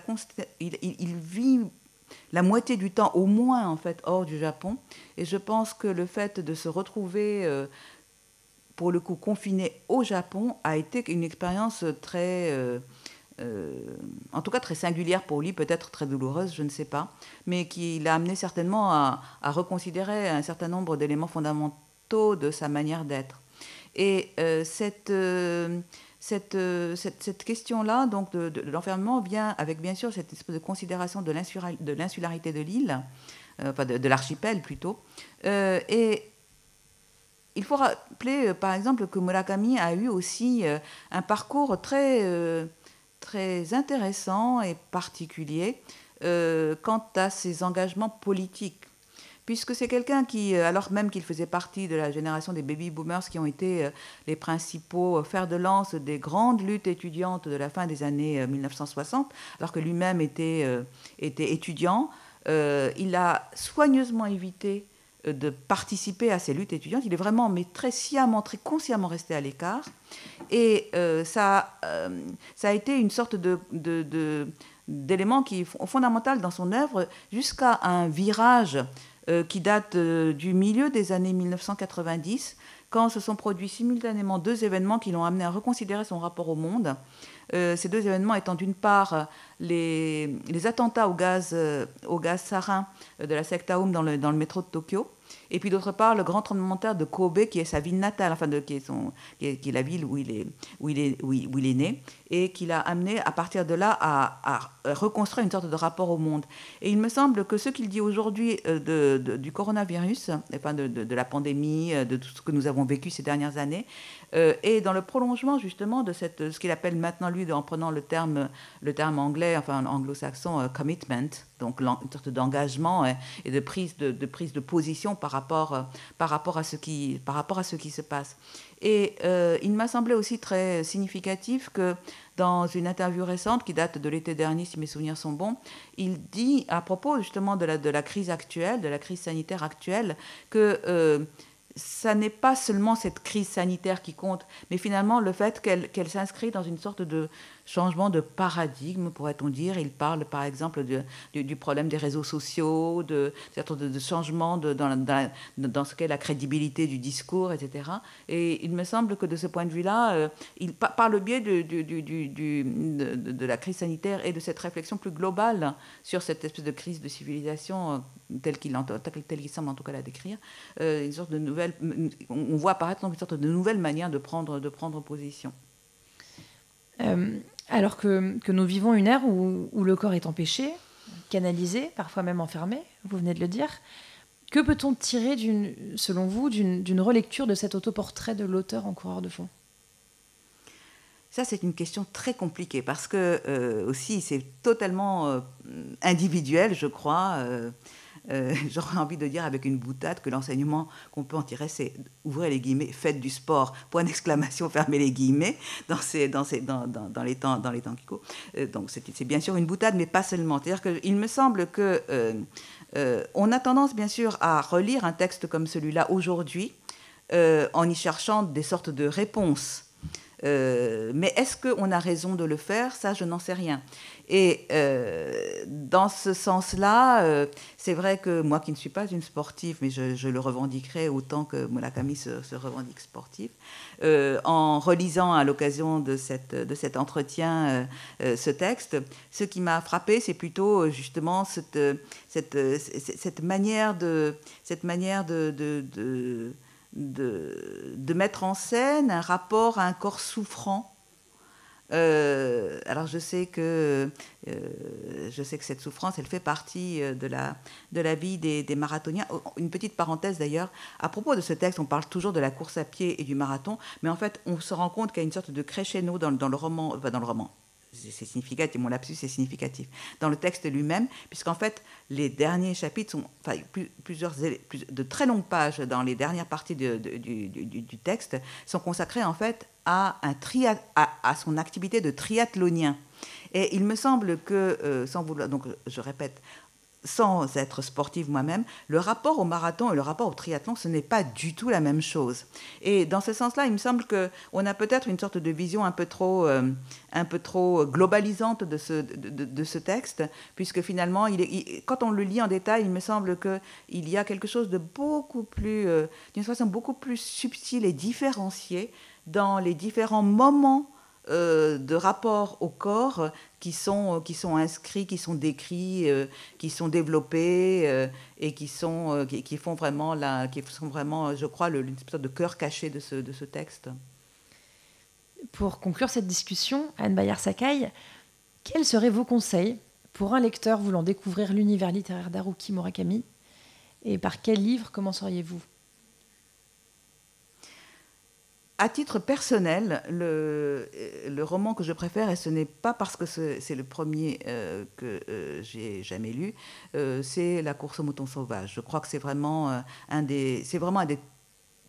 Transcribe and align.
il, 0.60 0.78
il 0.82 1.16
vit 1.16 1.62
la 2.32 2.44
moitié 2.44 2.76
du 2.78 2.92
temps 2.92 3.12
au 3.14 3.26
moins 3.26 3.68
en 3.68 3.78
fait 3.78 4.02
hors 4.04 4.26
du 4.26 4.38
Japon. 4.38 4.78
Et 5.18 5.26
je 5.26 5.38
pense 5.38 5.74
que 5.74 5.88
le 5.88 6.06
fait 6.06 6.40
de 6.40 6.54
se 6.54 6.68
retrouver 6.68 7.48
pour 8.76 8.92
le 8.92 9.00
coup 9.00 9.16
confiné 9.16 9.82
au 9.88 10.04
Japon, 10.04 10.56
a 10.64 10.78
été 10.78 11.12
une 11.12 11.24
expérience 11.24 11.86
très, 12.02 12.52
euh, 12.52 12.80
euh, 13.42 13.80
en 14.32 14.42
tout 14.42 14.52
cas 14.52 14.60
très 14.60 14.76
singulière 14.76 15.24
pour 15.24 15.42
lui, 15.42 15.54
peut-être 15.54 15.92
très 15.92 16.06
douloureuse, 16.06 16.54
je 16.54 16.64
ne 16.64 16.70
sais 16.70 16.86
pas, 16.86 17.12
mais 17.48 17.68
qui 17.68 18.00
l'a 18.00 18.16
amené 18.16 18.36
certainement 18.36 18.92
à, 18.92 19.22
reconsidérer 19.44 20.30
un 20.30 20.42
certain 20.42 20.68
nombre 20.68 20.98
d'éléments 20.98 21.28
fondamentaux 21.28 22.36
de 22.36 22.52
sa 22.52 22.70
manière 22.70 23.06
d'être. 23.06 23.42
Et 23.96 24.32
euh, 24.40 24.64
cette, 24.64 25.12
cette, 26.20 27.44
question-là, 27.44 28.08
donc 28.08 28.32
de, 28.34 28.62
l'enfermement, 28.62 29.22
vient 29.22 29.56
avec 29.58 29.82
bien 29.82 29.96
sûr 29.96 30.14
cette 30.14 30.32
espèce 30.34 30.56
de 30.56 30.60
considération 30.60 31.22
de 31.22 31.32
l'insularité 31.94 32.54
de 32.54 32.62
l'île, 32.62 33.02
enfin 33.64 33.86
de, 33.86 34.08
l'archipel 34.08 34.62
plutôt, 34.62 35.00
et 35.44 36.34
il 37.56 37.64
faut 37.64 37.76
rappeler, 37.76 38.48
euh, 38.48 38.54
par 38.54 38.74
exemple, 38.74 39.08
que 39.08 39.20
Murakami 39.20 39.80
a 39.80 39.94
eu 39.94 40.08
aussi 40.08 40.66
euh, 40.66 40.80
un 41.12 41.22
parcours 41.22 41.80
très, 41.82 42.24
euh, 42.24 42.66
très 43.24 43.74
intéressant 43.74 44.62
et 44.62 44.76
particulier 44.92 45.82
quant 46.22 47.06
à 47.16 47.30
ses 47.30 47.64
engagements 47.64 48.10
politiques. 48.10 48.84
Puisque 49.46 49.76
c'est 49.76 49.90
quelqu'un 49.90 50.24
qui, 50.24 50.56
alors 50.56 50.90
même 50.92 51.10
qu'il 51.10 51.24
faisait 51.24 51.46
partie 51.46 51.90
de 51.90 51.96
la 51.98 52.12
génération 52.12 52.54
des 52.54 52.62
baby 52.62 52.90
boomers 52.92 53.28
qui 53.30 53.40
ont 53.40 53.46
été 53.46 53.90
les 54.26 54.38
principaux 54.38 55.22
fers 55.24 55.48
de 55.48 55.58
lance 55.58 55.96
des 55.96 56.18
grandes 56.20 56.62
luttes 56.62 56.88
étudiantes 56.88 57.50
de 57.50 57.56
la 57.58 57.70
fin 57.70 57.88
des 57.88 58.04
années 58.04 58.48
1960, 58.48 59.34
alors 59.60 59.74
que 59.74 59.80
lui-même 59.80 60.22
était, 60.22 60.66
était 61.20 61.52
étudiant, 61.52 62.10
il 62.48 63.16
a 63.18 63.50
soigneusement 63.54 64.26
évité 64.26 64.86
de 65.26 65.50
participer 65.50 66.32
à 66.32 66.40
ces 66.40 66.54
luttes 66.54 66.74
étudiantes. 66.74 67.04
Il 67.06 67.14
est 67.14 67.18
vraiment, 67.18 67.50
mais 67.50 67.66
très 67.72 67.92
sciemment, 67.92 68.42
très 68.42 68.58
consciemment 68.58 69.08
resté 69.08 69.34
à 69.34 69.42
l'écart. 69.42 69.86
Et 70.52 70.90
euh, 70.96 71.24
ça, 71.24 71.78
euh, 71.86 72.20
ça 72.56 72.70
a 72.70 72.72
été 72.74 72.98
une 72.98 73.10
sorte 73.10 73.36
de, 73.36 73.58
d'élément 74.88 75.44
qui 75.44 75.66
fondamental 75.66 76.42
dans 76.42 76.52
son 76.52 76.72
œuvre 76.72 77.08
jusqu'à 77.32 77.80
un 77.84 78.08
virage 78.08 78.84
euh, 79.30 79.44
qui 79.44 79.62
date 79.62 79.96
du 79.96 80.54
milieu 80.54 80.90
des 80.90 81.12
années 81.12 81.34
1990, 81.34 82.58
quand 82.90 83.10
se 83.10 83.20
sont 83.20 83.36
produits 83.36 83.70
simultanément 83.70 84.40
deux 84.40 84.64
événements 84.64 85.00
qui 85.00 85.12
l'ont 85.12 85.24
amené 85.24 85.46
à 85.46 85.50
reconsidérer 85.50 86.04
son 86.04 86.20
rapport 86.20 86.50
au 86.50 86.56
monde. 86.56 86.96
Ces 87.54 87.88
deux 87.88 88.06
événements 88.06 88.36
étant 88.36 88.56
d'une 88.56 88.74
part 88.74 89.28
les, 89.60 90.36
les, 90.48 90.68
attentats 90.68 91.08
au 91.08 91.14
gaz, 91.14 91.56
au 92.08 92.20
gaz 92.20 92.42
sarin 92.42 92.88
de 93.20 93.34
la 93.34 93.44
secte 93.44 93.70
Aum 93.70 93.92
dans 93.92 94.02
le, 94.02 94.18
métro 94.34 94.62
de 94.62 94.68
Tokyo, 94.68 95.08
et 95.52 95.60
puis 95.60 95.70
d'autre 95.70 95.92
part, 95.92 96.16
le 96.16 96.24
grand 96.24 96.42
tremblement 96.42 96.76
de 96.76 96.80
terre 96.80 96.96
de 96.96 97.06
Kobe, 97.06 97.46
qui 97.46 97.60
est 97.60 97.66
sa 97.66 97.80
ville 97.80 98.00
natale, 98.00 98.32
enfin 98.32 98.48
de, 98.48 98.60
qui, 98.60 98.76
est 98.76 99.72
la 99.72 99.82
ville 99.82 100.06
où 100.06 100.18
il 100.18 100.32
est, 100.32 101.74
né, 101.74 102.04
et 102.30 102.52
qui 102.52 102.66
l'a 102.66 102.80
amené 102.80 103.20
à 103.22 103.32
partir 103.32 103.66
de 103.66 103.74
là 103.74 103.98
à, 104.00 104.72
reconstruire 104.86 105.46
une 105.46 105.52
sorte 105.52 105.70
de 105.70 105.76
rapport 105.76 106.10
au 106.10 106.18
monde. 106.18 106.46
Et 106.82 106.92
il 106.92 106.98
me 106.98 107.10
semble 107.10 107.46
que 107.46 107.58
ce 107.58 107.70
qu'il 107.70 107.88
dit 107.88 108.02
aujourd'hui 108.02 108.60
euh, 108.68 109.18
du 109.38 109.52
coronavirus, 109.52 110.32
de, 110.52 110.88
de, 110.88 111.16
la 111.16 111.26
pandémie, 111.26 111.94
euh, 111.94 112.04
de 112.06 112.18
tout 112.18 112.30
ce 112.30 112.42
que 112.42 112.52
nous 112.52 112.68
avons 112.68 112.84
vécu 112.84 113.10
ces 113.10 113.24
dernières 113.24 113.58
années, 113.58 113.86
Euh, 114.34 114.54
et 114.64 114.82
dans 114.82 114.94
le 114.94 115.02
prolongement 115.02 115.60
justement 115.60 116.04
de 116.04 116.12
cette, 116.14 116.52
ce 116.52 116.60
qu'il 116.60 116.72
appelle 116.72 116.96
maintenant 116.96 117.30
lui, 117.30 117.52
en 117.52 117.62
prenant 117.62 117.92
le 117.92 118.02
terme, 118.02 118.50
le 118.82 118.94
terme 118.94 119.20
anglais, 119.20 119.56
enfin 119.58 119.86
anglo-saxon, 119.86 120.60
euh, 120.60 120.68
commitment, 120.68 121.30
donc 121.60 121.82
une 121.82 122.12
sorte 122.12 122.30
d'engagement 122.30 123.06
et, 123.06 123.52
de 123.52 123.60
prise 123.60 123.96
de, 123.98 124.12
de, 124.12 124.26
prise 124.26 124.54
de 124.54 124.60
position 124.60 125.16
par 125.16 125.32
rapport, 125.32 125.74
euh, 125.74 125.82
par, 126.18 126.30
rapport 126.30 126.58
à 126.58 126.64
ce 126.64 126.76
qui, 126.76 127.22
par 127.24 127.36
rapport 127.36 127.60
à 127.60 127.64
ce 127.64 127.76
qui 127.76 127.92
se 127.92 128.02
passe. 128.02 128.38
Et 128.86 129.16
il 129.64 129.72
m'a 129.72 129.88
semblé 129.88 130.14
aussi 130.14 130.40
très 130.40 130.84
significatif 130.84 131.70
que 131.70 131.96
dans 132.36 132.68
une 132.68 132.86
interview 132.86 133.24
récente 133.24 133.64
qui 133.64 133.74
date 133.74 133.98
de 133.98 134.10
l'été 134.10 134.36
dernier, 134.36 134.66
si 134.66 134.78
mes 134.78 134.88
souvenirs 134.88 135.16
sont 135.16 135.32
bons, 135.32 135.56
il 135.96 136.22
dit 136.22 136.66
à 136.68 136.82
propos 136.82 137.18
justement 137.20 137.56
de 137.56 137.64
la, 137.64 137.78
de 137.78 137.90
la 137.90 138.02
crise 138.02 138.30
actuelle, 138.30 138.82
de 138.82 138.90
la 138.90 139.00
crise 139.00 139.22
sanitaire 139.22 139.64
actuelle, 139.64 140.18
que 140.50 141.26
ça 141.76 142.14
n'est 142.14 142.30
pas 142.30 142.56
seulement 142.56 142.96
cette 142.96 143.22
crise 143.22 143.48
sanitaire 143.48 144.02
qui 144.02 144.14
compte, 144.14 144.46
mais 144.70 144.78
finalement 144.78 145.20
le 145.20 145.32
fait 145.32 145.62
qu'elle 145.62 146.10
s'inscrit 146.10 146.52
dans 146.52 146.64
une 146.64 146.78
sorte 146.78 147.02
de 147.02 147.30
changement 147.66 148.10
de 148.10 148.20
paradigme, 148.20 149.10
pourrait-on 149.10 149.50
dire. 149.50 149.78
Il 149.78 149.90
parle 149.90 150.26
par 150.26 150.44
exemple 150.44 150.84
du, 151.34 151.56
problème 151.56 151.88
des 151.88 151.98
réseaux 151.98 152.24
sociaux, 152.24 153.04
de, 153.04 153.34
de, 153.56 153.88
de 153.88 154.00
changement 154.00 154.58
de, 154.58 154.74
dans, 154.74 154.96
dans, 155.58 155.86
ce 155.86 155.96
qu'est 155.96 156.08
la 156.08 156.18
crédibilité 156.18 156.88
du 156.88 157.00
discours, 157.00 157.54
etc. 157.54 157.90
Et 158.28 158.64
il 158.66 158.72
me 158.72 158.84
semble 158.84 159.16
que 159.16 159.26
de 159.26 159.36
ce 159.36 159.48
point 159.48 159.66
de 159.66 159.72
vue-là, 159.72 160.14
euh, 160.14 160.30
par 160.80 161.10
le 161.10 161.20
biais 161.20 161.42
de, 161.42 161.62
de, 161.62 163.46
la 163.46 163.58
crise 163.58 163.78
sanitaire 163.78 164.26
et 164.26 164.34
de 164.34 164.40
cette 164.40 164.60
réflexion 164.60 164.98
plus 164.98 165.12
globale 165.12 165.74
sur 166.04 166.22
cette 166.22 166.44
espèce 166.44 166.66
de 166.66 166.72
crise 166.72 167.02
de 167.02 167.08
civilisation 167.08 167.94
euh, 167.94 167.98
telle 168.42 168.58
qu'il 168.58 168.74
semble 169.50 169.70
en 169.70 169.74
tout 169.74 169.84
cas 169.84 169.92
la 169.92 170.02
décrire, 170.02 170.38
euh, 170.82 171.06
une 171.06 171.12
sorte 171.12 171.32
de 171.32 171.38
nouvelle, 171.38 171.63
on 172.30 172.56
voit 172.56 172.72
apparaître 172.72 173.04
une 173.04 173.16
sorte 173.16 173.34
de 173.34 173.48
nouvelle 173.48 173.78
manière 173.78 174.10
de 174.10 174.18
prendre, 174.18 174.60
de 174.60 174.70
prendre 174.70 175.02
position. 175.02 175.54
Alors 177.70 177.98
que, 177.98 178.40
nous 178.52 178.66
vivons 178.66 178.94
une 178.94 179.08
ère 179.08 179.26
où, 179.26 179.84
le 179.84 179.96
corps 179.96 180.14
est 180.14 180.26
empêché, 180.26 180.70
canalisé, 181.30 181.92
parfois 181.96 182.24
même 182.24 182.42
enfermé, 182.42 182.78
vous 183.06 183.18
venez 183.18 183.34
de 183.34 183.40
le 183.40 183.48
dire, 183.48 183.70
que 184.52 184.60
peut-on 184.60 184.94
tirer, 184.94 185.36
selon 185.96 186.28
vous, 186.28 186.50
d'une 186.50 187.02
relecture 187.02 187.48
de 187.48 187.56
cet 187.56 187.76
autoportrait 187.76 188.36
de 188.36 188.46
l'auteur 188.46 188.86
en 188.86 188.94
coureur 188.94 189.22
de 189.22 189.30
fond? 189.30 189.50
Ça, 191.32 191.44
c'est 191.46 191.64
une 191.64 191.74
question 191.74 192.06
très 192.14 192.36
compliquée 192.36 192.84
parce 192.84 193.08
que 193.08 193.42
euh, 193.48 193.88
aussi, 193.88 194.22
c'est 194.22 194.46
totalement 194.62 195.30
euh, 195.30 195.40
individuel, 196.04 196.76
je 196.76 196.86
crois. 196.86 197.38
Euh, 198.32 198.54
j'aurais 198.70 198.98
envie 198.98 199.18
de 199.18 199.28
dire 199.28 199.44
avec 199.44 199.66
une 199.66 199.78
boutade 199.78 200.22
que 200.22 200.30
l'enseignement 200.30 200.88
qu'on 201.12 201.24
peut 201.24 201.36
en 201.36 201.44
tirer, 201.44 201.68
c'est 201.68 201.94
ouvrir 202.24 202.50
les 202.50 202.60
guillemets, 202.60 202.92
faites 202.92 203.20
du 203.20 203.30
sport, 203.30 203.74
point 203.90 204.04
d'exclamation, 204.04 204.70
fermez 204.72 205.00
les 205.00 205.12
guillemets, 205.12 205.58
dans, 205.88 205.98
ces, 205.98 206.28
dans, 206.28 206.44
ces, 206.44 206.62
dans, 206.62 206.88
dans, 206.88 207.24
les 207.24 207.36
temps, 207.36 207.58
dans 207.58 207.72
les 207.72 207.82
temps 207.82 207.96
qui 207.96 208.06
courent. 208.06 208.22
Euh, 208.58 208.68
donc 208.68 208.90
c'est 208.90 209.26
bien 209.26 209.40
sûr 209.40 209.56
une 209.56 209.66
boutade, 209.66 209.96
mais 209.96 210.06
pas 210.06 210.24
seulement. 210.24 210.60
C'est-à-dire 210.64 211.02
qu'il 211.02 211.16
me 211.16 211.28
semble 211.28 211.68
que 211.68 212.02
euh, 212.10 213.24
on 213.34 213.52
a 213.52 213.60
tendance 213.60 213.96
bien 213.96 214.08
sûr 214.08 214.38
à 214.40 214.62
relire 214.62 215.04
un 215.04 215.14
texte 215.14 215.48
comme 215.48 215.68
celui-là 215.68 216.12
aujourd'hui 216.12 216.74
en 217.74 217.90
y 217.90 217.96
cherchant 217.96 218.44
des 218.44 218.62
sortes 218.62 218.92
de 218.92 219.08
réponses. 219.08 219.93
Mais 220.44 221.34
est-ce 221.38 221.56
qu'on 221.56 221.92
a 221.92 222.00
raison 222.00 222.36
de 222.36 222.44
le 222.44 222.58
faire? 222.58 222.96
Ça, 222.96 223.14
je 223.14 223.24
n'en 223.24 223.40
sais 223.40 223.54
rien. 223.54 223.82
Et 224.30 224.68
euh, 224.72 225.64
dans 225.68 226.08
ce 226.08 226.34
sens-là, 226.34 227.24
euh, 227.24 227.46
c'est 227.78 227.94
vrai 227.94 228.18
que 228.18 228.42
moi 228.42 228.62
qui 228.62 228.72
ne 228.72 228.78
suis 228.78 228.90
pas 228.90 229.06
une 229.06 229.22
sportive, 229.22 229.78
mais 229.82 229.90
je, 229.90 230.28
le 230.30 230.40
revendiquerai 230.40 231.10
autant 231.10 231.44
que 231.44 231.66
Murakami 231.66 232.16
se, 232.16 232.42
se 232.42 232.56
revendique 232.56 233.02
sportif, 233.02 233.52
euh, 234.02 234.40
en 234.46 234.80
relisant 234.80 235.34
à 235.34 235.44
l'occasion 235.44 236.00
de, 236.00 236.16
cette, 236.16 236.56
de 236.56 236.76
cet 236.76 236.96
entretien 236.96 237.88
ce 238.22 238.50
texte, 238.50 238.98
ce 239.30 239.44
qui 239.44 239.60
m'a 239.60 239.82
frappé, 239.82 240.20
c'est 240.20 240.34
plutôt 240.34 240.90
justement 240.90 241.44
cette, 241.44 241.80
cette, 242.30 242.58
cette, 242.80 243.44
manière 243.44 243.96
de, 243.96 244.36
cette 244.64 244.84
manière 244.84 245.26
de 245.26 246.54
de, 246.96 247.94
de, 247.98 248.14
mettre 248.14 248.44
en 248.44 248.54
scène 248.54 249.12
un 249.12 249.22
rapport 249.22 249.80
à 249.80 249.86
un 249.86 249.94
corps 249.94 250.20
souffrant. 250.20 250.94
Euh, 251.92 252.80
alors 252.86 253.08
je 253.08 253.20
sais 253.20 253.46
que 253.46 254.10
euh, 254.48 255.30
je 255.30 255.44
sais 255.44 255.58
que 255.58 255.66
cette 255.66 255.82
souffrance, 255.82 256.18
elle 256.18 256.26
fait 256.26 256.40
partie 256.40 257.04
euh, 257.04 257.14
de 257.14 257.28
la 257.28 257.56
de 257.92 258.02
la 258.02 258.16
vie 258.16 258.38
des, 258.38 258.76
marathoniens. 258.76 259.26
Oh, 259.30 259.42
une 259.58 259.70
petite 259.70 259.96
parenthèse 259.96 260.40
d'ailleurs. 260.40 260.72
À 261.00 261.10
propos 261.10 261.36
de 261.36 261.42
ce 261.42 261.54
texte, 261.54 261.80
on 261.80 261.86
parle 261.86 262.06
toujours 262.06 262.34
de 262.34 262.40
la 262.40 262.52
course 262.52 262.78
à 262.78 262.86
pied 262.86 263.20
et 263.22 263.24
du 263.24 263.36
marathon, 263.36 263.78
mais 264.02 264.10
en 264.10 264.16
fait 264.16 264.42
on 264.46 264.60
se 264.60 264.74
rend 264.74 264.90
compte 264.90 265.12
qu'il 265.12 265.22
y 265.22 265.24
a 265.24 265.26
une 265.26 265.32
sorte 265.32 265.52
de 265.52 265.62
crescendo 265.62 266.18
dans, 266.18 266.32
dans 266.32 266.50
le 266.50 266.56
roman, 266.56 266.96
enfin 266.96 267.12
dans 267.12 267.20
le 267.20 267.26
roman, 267.26 267.52
c'est 267.94 268.26
significatif, 268.26 268.80
mon 268.82 268.90
lapsus 268.90 269.14
est 269.24 269.28
significatif, 269.28 269.88
dans 270.20 270.30
le 270.30 270.36
texte 270.36 270.70
lui-même, 270.70 271.08
puisqu'en 271.30 271.54
fait, 271.54 271.84
les 272.10 272.30
derniers 272.30 272.74
chapitres 272.74 273.12
sont, 273.12 273.24
enfin, 273.46 273.58
plusieurs, 274.04 274.34
de 274.36 275.04
très 275.04 275.26
longues 275.26 275.46
pages 275.46 275.80
dans 275.80 276.04
les 276.04 276.16
dernières 276.16 276.48
parties 276.48 276.76
du, 276.76 277.98
texte 278.04 278.38
sont 278.66 278.80
consacrées 278.80 279.24
en 279.24 279.34
fait 279.34 279.68
à, 279.86 280.20
un 280.24 280.36
à, 280.96 281.36
son 281.36 281.58
activité 281.58 282.02
de 282.02 282.12
triathlonien. 282.12 282.98
Et 283.54 283.76
il 283.76 283.84
me 283.84 283.96
semble 283.96 284.40
que, 284.40 284.78
euh, 284.84 285.06
sans 285.06 285.24
vouloir, 285.24 285.48
donc 285.48 285.68
je 285.88 286.02
répète, 286.02 286.42
sans 287.04 287.58
être 287.58 287.82
sportive 287.82 288.30
moi-même, 288.30 288.64
le 288.88 289.00
rapport 289.00 289.40
au 289.40 289.44
marathon 289.44 289.92
et 289.92 289.96
le 289.96 290.02
rapport 290.02 290.28
au 290.28 290.34
triathlon, 290.34 290.76
ce 290.76 290.88
n'est 290.88 291.02
pas 291.02 291.24
du 291.24 291.54
tout 291.54 291.70
la 291.70 291.80
même 291.80 292.02
chose. 292.02 292.46
Et 292.82 293.06
dans 293.06 293.22
ce 293.22 293.34
sens-là, 293.34 293.66
il 293.66 293.72
me 293.72 293.78
semble 293.78 294.06
qu'on 294.06 294.66
a 294.66 294.74
peut-être 294.74 295.08
une 295.08 295.20
sorte 295.20 295.38
de 295.38 295.52
vision 295.52 295.84
un 295.86 295.92
peu 295.92 296.06
trop, 296.06 296.48
euh, 296.48 296.72
un 297.12 297.26
peu 297.26 297.40
trop 297.40 297.86
globalisante 297.86 298.64
de 298.64 298.78
ce, 298.78 299.02
de, 299.02 299.64
ce 299.64 299.78
texte, 299.78 300.24
puisque 300.56 300.82
finalement, 300.82 301.28
il 301.28 301.44
quand 301.86 302.04
on 302.04 302.12
le 302.12 302.24
lit 302.24 302.42
en 302.42 302.48
détail, 302.48 302.84
il 302.84 302.90
me 302.90 303.00
semble 303.00 303.38
qu'il 303.38 304.10
y 304.10 304.18
a 304.18 304.24
quelque 304.24 304.48
chose 304.48 304.70
de 304.70 304.78
beaucoup 304.78 305.44
plus, 305.44 305.88
euh, 305.88 306.08
d'une 306.34 306.44
façon 306.44 306.66
beaucoup 306.66 306.94
plus 306.94 307.18
subtile 307.18 307.86
et 307.86 307.94
différenciée 307.94 308.92
dans 309.28 309.60
les 309.60 309.74
différents 309.74 310.24
moments 310.24 310.90
euh, 311.30 311.78
de 311.78 311.96
rapport 311.96 312.58
au 312.60 312.68
corps 312.68 313.32
qui 313.62 313.72
sont, 313.72 314.20
qui 314.20 314.34
sont 314.34 314.58
inscrits, 314.58 315.08
qui 315.08 315.18
sont 315.18 315.36
décrits, 315.36 316.10
euh, 316.10 316.26
qui 316.58 316.70
sont 316.70 316.90
développés 316.90 317.84
euh, 317.88 318.08
et 318.38 318.54
qui, 318.54 318.68
sont, 318.68 319.26
qui, 319.26 319.56
font 319.56 319.74
vraiment, 319.74 320.16
la, 320.16 320.50
qui 320.50 320.62
sont 320.64 320.88
vraiment, 320.88 321.34
je 321.34 321.46
crois, 321.46 321.70
le, 321.70 321.84
de 321.84 322.28
cœur 322.28 322.58
caché 322.58 322.90
de 322.90 323.00
ce, 323.00 323.16
de 323.16 323.32
ce 323.32 323.46
texte. 323.46 323.90
Pour 325.54 325.80
conclure 325.80 326.10
cette 326.10 326.28
discussion, 326.28 326.92
Anne 326.98 327.16
Bayard-Sakai, 327.16 327.90
quels 328.66 328.84
seraient 328.84 329.10
vos 329.10 329.24
conseils 329.24 329.80
pour 330.12 330.34
un 330.34 330.42
lecteur 330.42 330.80
voulant 330.80 331.04
découvrir 331.04 331.54
l'univers 331.54 331.92
littéraire 331.92 332.32
d'Haruki 332.32 332.74
Murakami 332.74 333.24
Et 334.04 334.18
par 334.18 334.42
quel 334.42 334.62
livre 334.62 334.92
commenceriez-vous? 334.92 335.62
À 338.84 338.90
titre 338.90 339.18
personnel, 339.18 340.04
le, 340.10 340.90
le, 341.30 341.44
roman 341.46 341.74
que 341.74 341.86
je 341.86 341.94
préfère, 341.94 342.30
et 342.30 342.36
ce 342.36 342.50
n'est 342.50 342.66
pas 342.66 342.94
parce 342.94 343.16
que 343.16 343.26
c'est 343.26 343.76
le 343.76 343.84
premier 343.86 344.40
euh, 344.46 344.84
que 344.98 345.22
euh, 345.30 345.62
j'ai 345.64 346.04
jamais 346.04 346.34
lu, 346.34 346.54
euh, 346.94 347.24
c'est 347.24 347.62
La 347.62 347.74
course 347.74 348.02
au 348.02 348.04
mouton 348.04 348.26
sauvage. 348.26 348.74
Je 348.76 348.82
crois 348.82 349.00
que 349.00 349.08
c'est 349.08 349.20
vraiment 349.20 349.82
un 350.10 350.22
des, 350.22 350.64
vraiment 350.74 351.00
un 351.00 351.06
des 351.06 351.18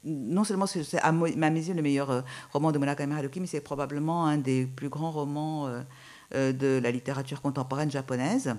non 0.04 0.44
seulement 0.44 0.66
c'est 0.66 0.98
à 1.00 1.10
mes 1.10 1.68
yeux 1.68 1.74
le 1.74 1.82
meilleur 1.82 2.22
roman 2.52 2.70
de 2.70 2.78
Murakami 2.78 3.14
Haruki, 3.14 3.40
mais 3.40 3.48
c'est 3.48 3.60
probablement 3.60 4.26
un 4.26 4.38
des 4.38 4.64
plus 4.64 4.88
grands 4.88 5.10
romans 5.10 5.68
de 6.32 6.80
la 6.80 6.90
littérature 6.92 7.42
contemporaine 7.42 7.90
japonaise. 7.90 8.54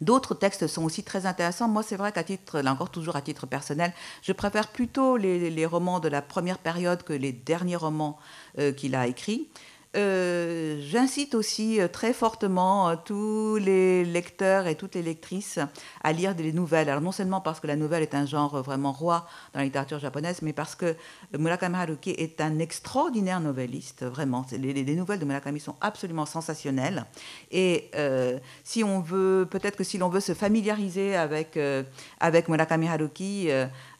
D'autres 0.00 0.34
textes 0.34 0.66
sont 0.68 0.84
aussi 0.84 1.02
très 1.02 1.26
intéressants. 1.26 1.68
Moi, 1.68 1.82
c'est 1.82 1.96
vrai 1.96 2.12
qu'à 2.12 2.22
titre, 2.22 2.60
là 2.60 2.72
encore 2.72 2.90
toujours 2.90 3.16
à 3.16 3.20
titre 3.20 3.46
personnel, 3.46 3.92
je 4.22 4.32
préfère 4.32 4.68
plutôt 4.68 5.16
les, 5.16 5.66
romans 5.66 5.98
de 6.00 6.08
la 6.08 6.22
première 6.22 6.58
période 6.58 7.02
que 7.02 7.12
les 7.12 7.32
derniers 7.32 7.76
romans 7.76 8.18
euh, 8.58 8.72
qu'il 8.72 8.94
a 8.94 9.06
écrits. 9.06 9.48
Euh, 9.96 10.76
j'incite 10.82 11.34
aussi 11.34 11.80
euh, 11.80 11.88
très 11.88 12.12
fortement 12.12 12.90
euh, 12.90 12.96
tous 13.02 13.56
les 13.56 14.04
lecteurs 14.04 14.66
et 14.66 14.74
toutes 14.74 14.94
les 14.94 15.02
lectrices 15.02 15.58
à 16.04 16.12
lire 16.12 16.34
des 16.34 16.52
nouvelles. 16.52 16.90
Alors 16.90 17.00
non 17.00 17.10
seulement 17.10 17.40
parce 17.40 17.58
que 17.58 17.66
la 17.66 17.74
nouvelle 17.74 18.02
est 18.02 18.14
un 18.14 18.26
genre 18.26 18.62
vraiment 18.62 18.92
roi 18.92 19.26
dans 19.54 19.60
la 19.60 19.64
littérature 19.64 19.98
japonaise, 19.98 20.40
mais 20.42 20.52
parce 20.52 20.74
que 20.74 20.94
Murakami 21.38 21.76
Haruki 21.76 22.10
est 22.10 22.42
un 22.42 22.58
extraordinaire 22.58 23.40
novelliste, 23.40 24.04
vraiment. 24.04 24.44
Les, 24.52 24.74
les 24.74 24.94
nouvelles 24.94 25.20
de 25.20 25.24
Murakami 25.24 25.58
sont 25.58 25.76
absolument 25.80 26.26
sensationnelles. 26.26 27.06
Et 27.50 27.90
si 28.64 28.84
on 28.84 29.00
veut, 29.00 29.46
peut-être 29.50 29.76
que 29.76 29.84
si 29.84 29.98
l'on 29.98 30.08
veut 30.08 30.20
se 30.20 30.34
familiariser 30.34 31.16
avec, 31.16 31.58
avec 32.20 32.48
Murakami 32.48 32.88
Haruki, 32.88 33.48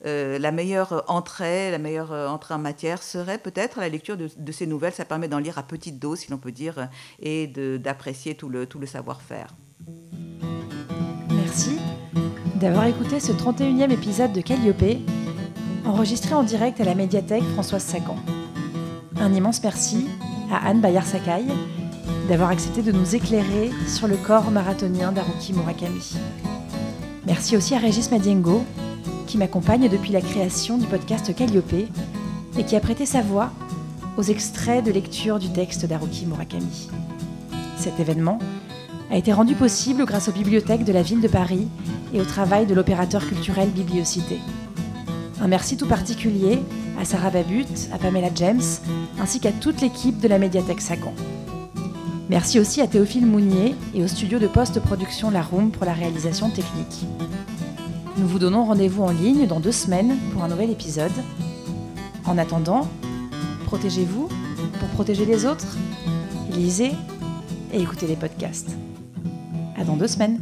euh, 0.07 0.39
la 0.39 0.53
meilleure 0.53 1.05
entrée, 1.09 1.71
la 1.71 1.79
meilleure 1.79 2.13
euh, 2.13 2.29
entrée 2.29 2.55
en 2.55 2.59
matière 2.59 3.03
serait 3.03 3.39
peut-être 3.39 3.81
la 3.81 3.89
lecture 3.89 4.17
de, 4.17 4.53
ces 4.53 4.67
nouvelles. 4.67 4.93
Ça 4.93 5.05
permet 5.05 5.29
d'en 5.29 5.39
lire 5.39 5.59
à 5.59 5.63
petite 5.63 5.99
dose, 5.99 6.21
si 6.21 6.31
l'on 6.31 6.39
peut 6.39 6.53
dire, 6.53 6.89
et 7.21 7.47
d'apprécier 7.47 8.35
tout 8.35 8.49
le, 8.49 8.67
savoir-faire. 8.87 9.55
Merci 11.31 11.79
d'avoir 12.57 12.87
écouté 12.87 13.21
ce 13.21 13.33
31e 13.33 13.91
épisode 13.91 14.33
de 14.33 14.41
Calliope, 14.41 14.99
enregistré 15.85 16.35
en 16.35 16.43
direct 16.43 16.81
à 16.81 16.85
la 16.85 16.95
médiathèque 16.95 17.45
Françoise 17.55 17.83
Sagan. 17.83 18.17
Un 19.21 19.33
immense 19.33 19.63
merci 19.63 20.07
à 20.53 20.69
Anne 20.69 20.81
Bayard-Sakai 20.81 21.45
d'avoir 22.29 22.51
accepté 22.51 22.83
de 22.83 22.93
nous 22.93 23.15
éclairer 23.15 23.71
sur 23.87 24.07
le 24.07 24.17
corps 24.17 24.51
marathonien 24.51 25.13
d'Haruki 25.13 25.53
Murakami. 25.53 26.15
Merci 27.27 27.57
aussi 27.57 27.75
à 27.75 27.79
Régis 27.79 28.11
Madiengo, 28.11 28.65
qui 29.29 29.37
m'accompagne 29.37 29.91
depuis 29.91 30.11
la 30.11 30.23
création 30.23 30.79
du 30.79 30.87
podcast 30.87 31.35
Calliope 31.37 31.75
et 32.59 32.65
qui 32.65 32.75
a 32.75 32.81
prêté 32.81 33.05
sa 33.05 33.21
voix 33.21 33.51
aux 34.17 34.23
extraits 34.23 34.83
de 34.83 34.91
lecture 34.91 35.39
du 35.39 35.51
texte 35.51 35.85
d'Haruki 35.85 36.25
Murakami. 36.25 36.89
Cet 37.77 38.01
événement 38.01 38.39
a 39.11 39.19
été 39.19 39.33
rendu 39.35 39.55
possible 39.55 40.07
grâce 40.07 40.29
aux 40.29 40.33
bibliothèques 40.33 40.85
de 40.85 40.93
la 40.93 41.03
ville 41.03 41.21
de 41.21 41.29
Paris 41.29 41.69
et 42.15 42.21
au 42.23 42.25
travail 42.25 42.65
de 42.65 42.75
l'opérateur 42.75 43.27
culturel 43.29 43.69
Bibliocité. 43.69 44.39
Un 45.43 45.47
merci 45.47 45.77
tout 45.77 45.87
particulier 45.87 46.59
à 46.99 47.05
Sarah 47.05 47.31
Babut, 47.31 47.67
à 47.93 47.99
Pamela 47.99 48.31
James, 48.35 48.63
ainsi 49.21 49.41
qu'à 49.41 49.53
toute 49.53 49.83
l'équipe 49.83 50.21
de 50.21 50.29
la 50.29 50.39
médiathèque 50.39 50.81
Sagan. 50.81 51.13
Merci 52.31 52.59
aussi 52.59 52.81
à 52.81 52.87
Théophile 52.87 53.27
Mounier 53.27 53.75
et 53.95 54.03
au 54.03 54.09
studio 54.09 54.39
de 54.39 54.47
post-production 54.47 55.31
La 55.31 55.43
Room 55.43 55.71
pour 55.71 55.85
la 55.85 55.93
réalisation 55.93 56.49
technique. 56.49 57.05
Nous 58.19 58.27
vous 58.27 58.41
donnons 58.41 58.65
rendez-vous 58.65 59.05
en 59.05 59.13
ligne 59.13 59.47
dans 59.47 59.61
deux 59.61 59.71
semaines 59.71 60.17
pour 60.33 60.43
un 60.43 60.49
nouvel 60.49 60.71
épisode. 60.71 61.13
En 62.25 62.37
attendant, 62.37 62.89
protégez-vous 63.67 64.29
pour 64.81 64.89
protéger 64.89 65.25
les 65.25 65.47
autres, 65.47 65.77
lisez 66.51 66.91
et 67.73 67.81
écoutez 67.81 68.09
les 68.09 68.17
podcasts. 68.17 68.71
À 69.77 69.85
dans 69.85 69.97
deux 69.97 70.09
semaines. 70.09 70.41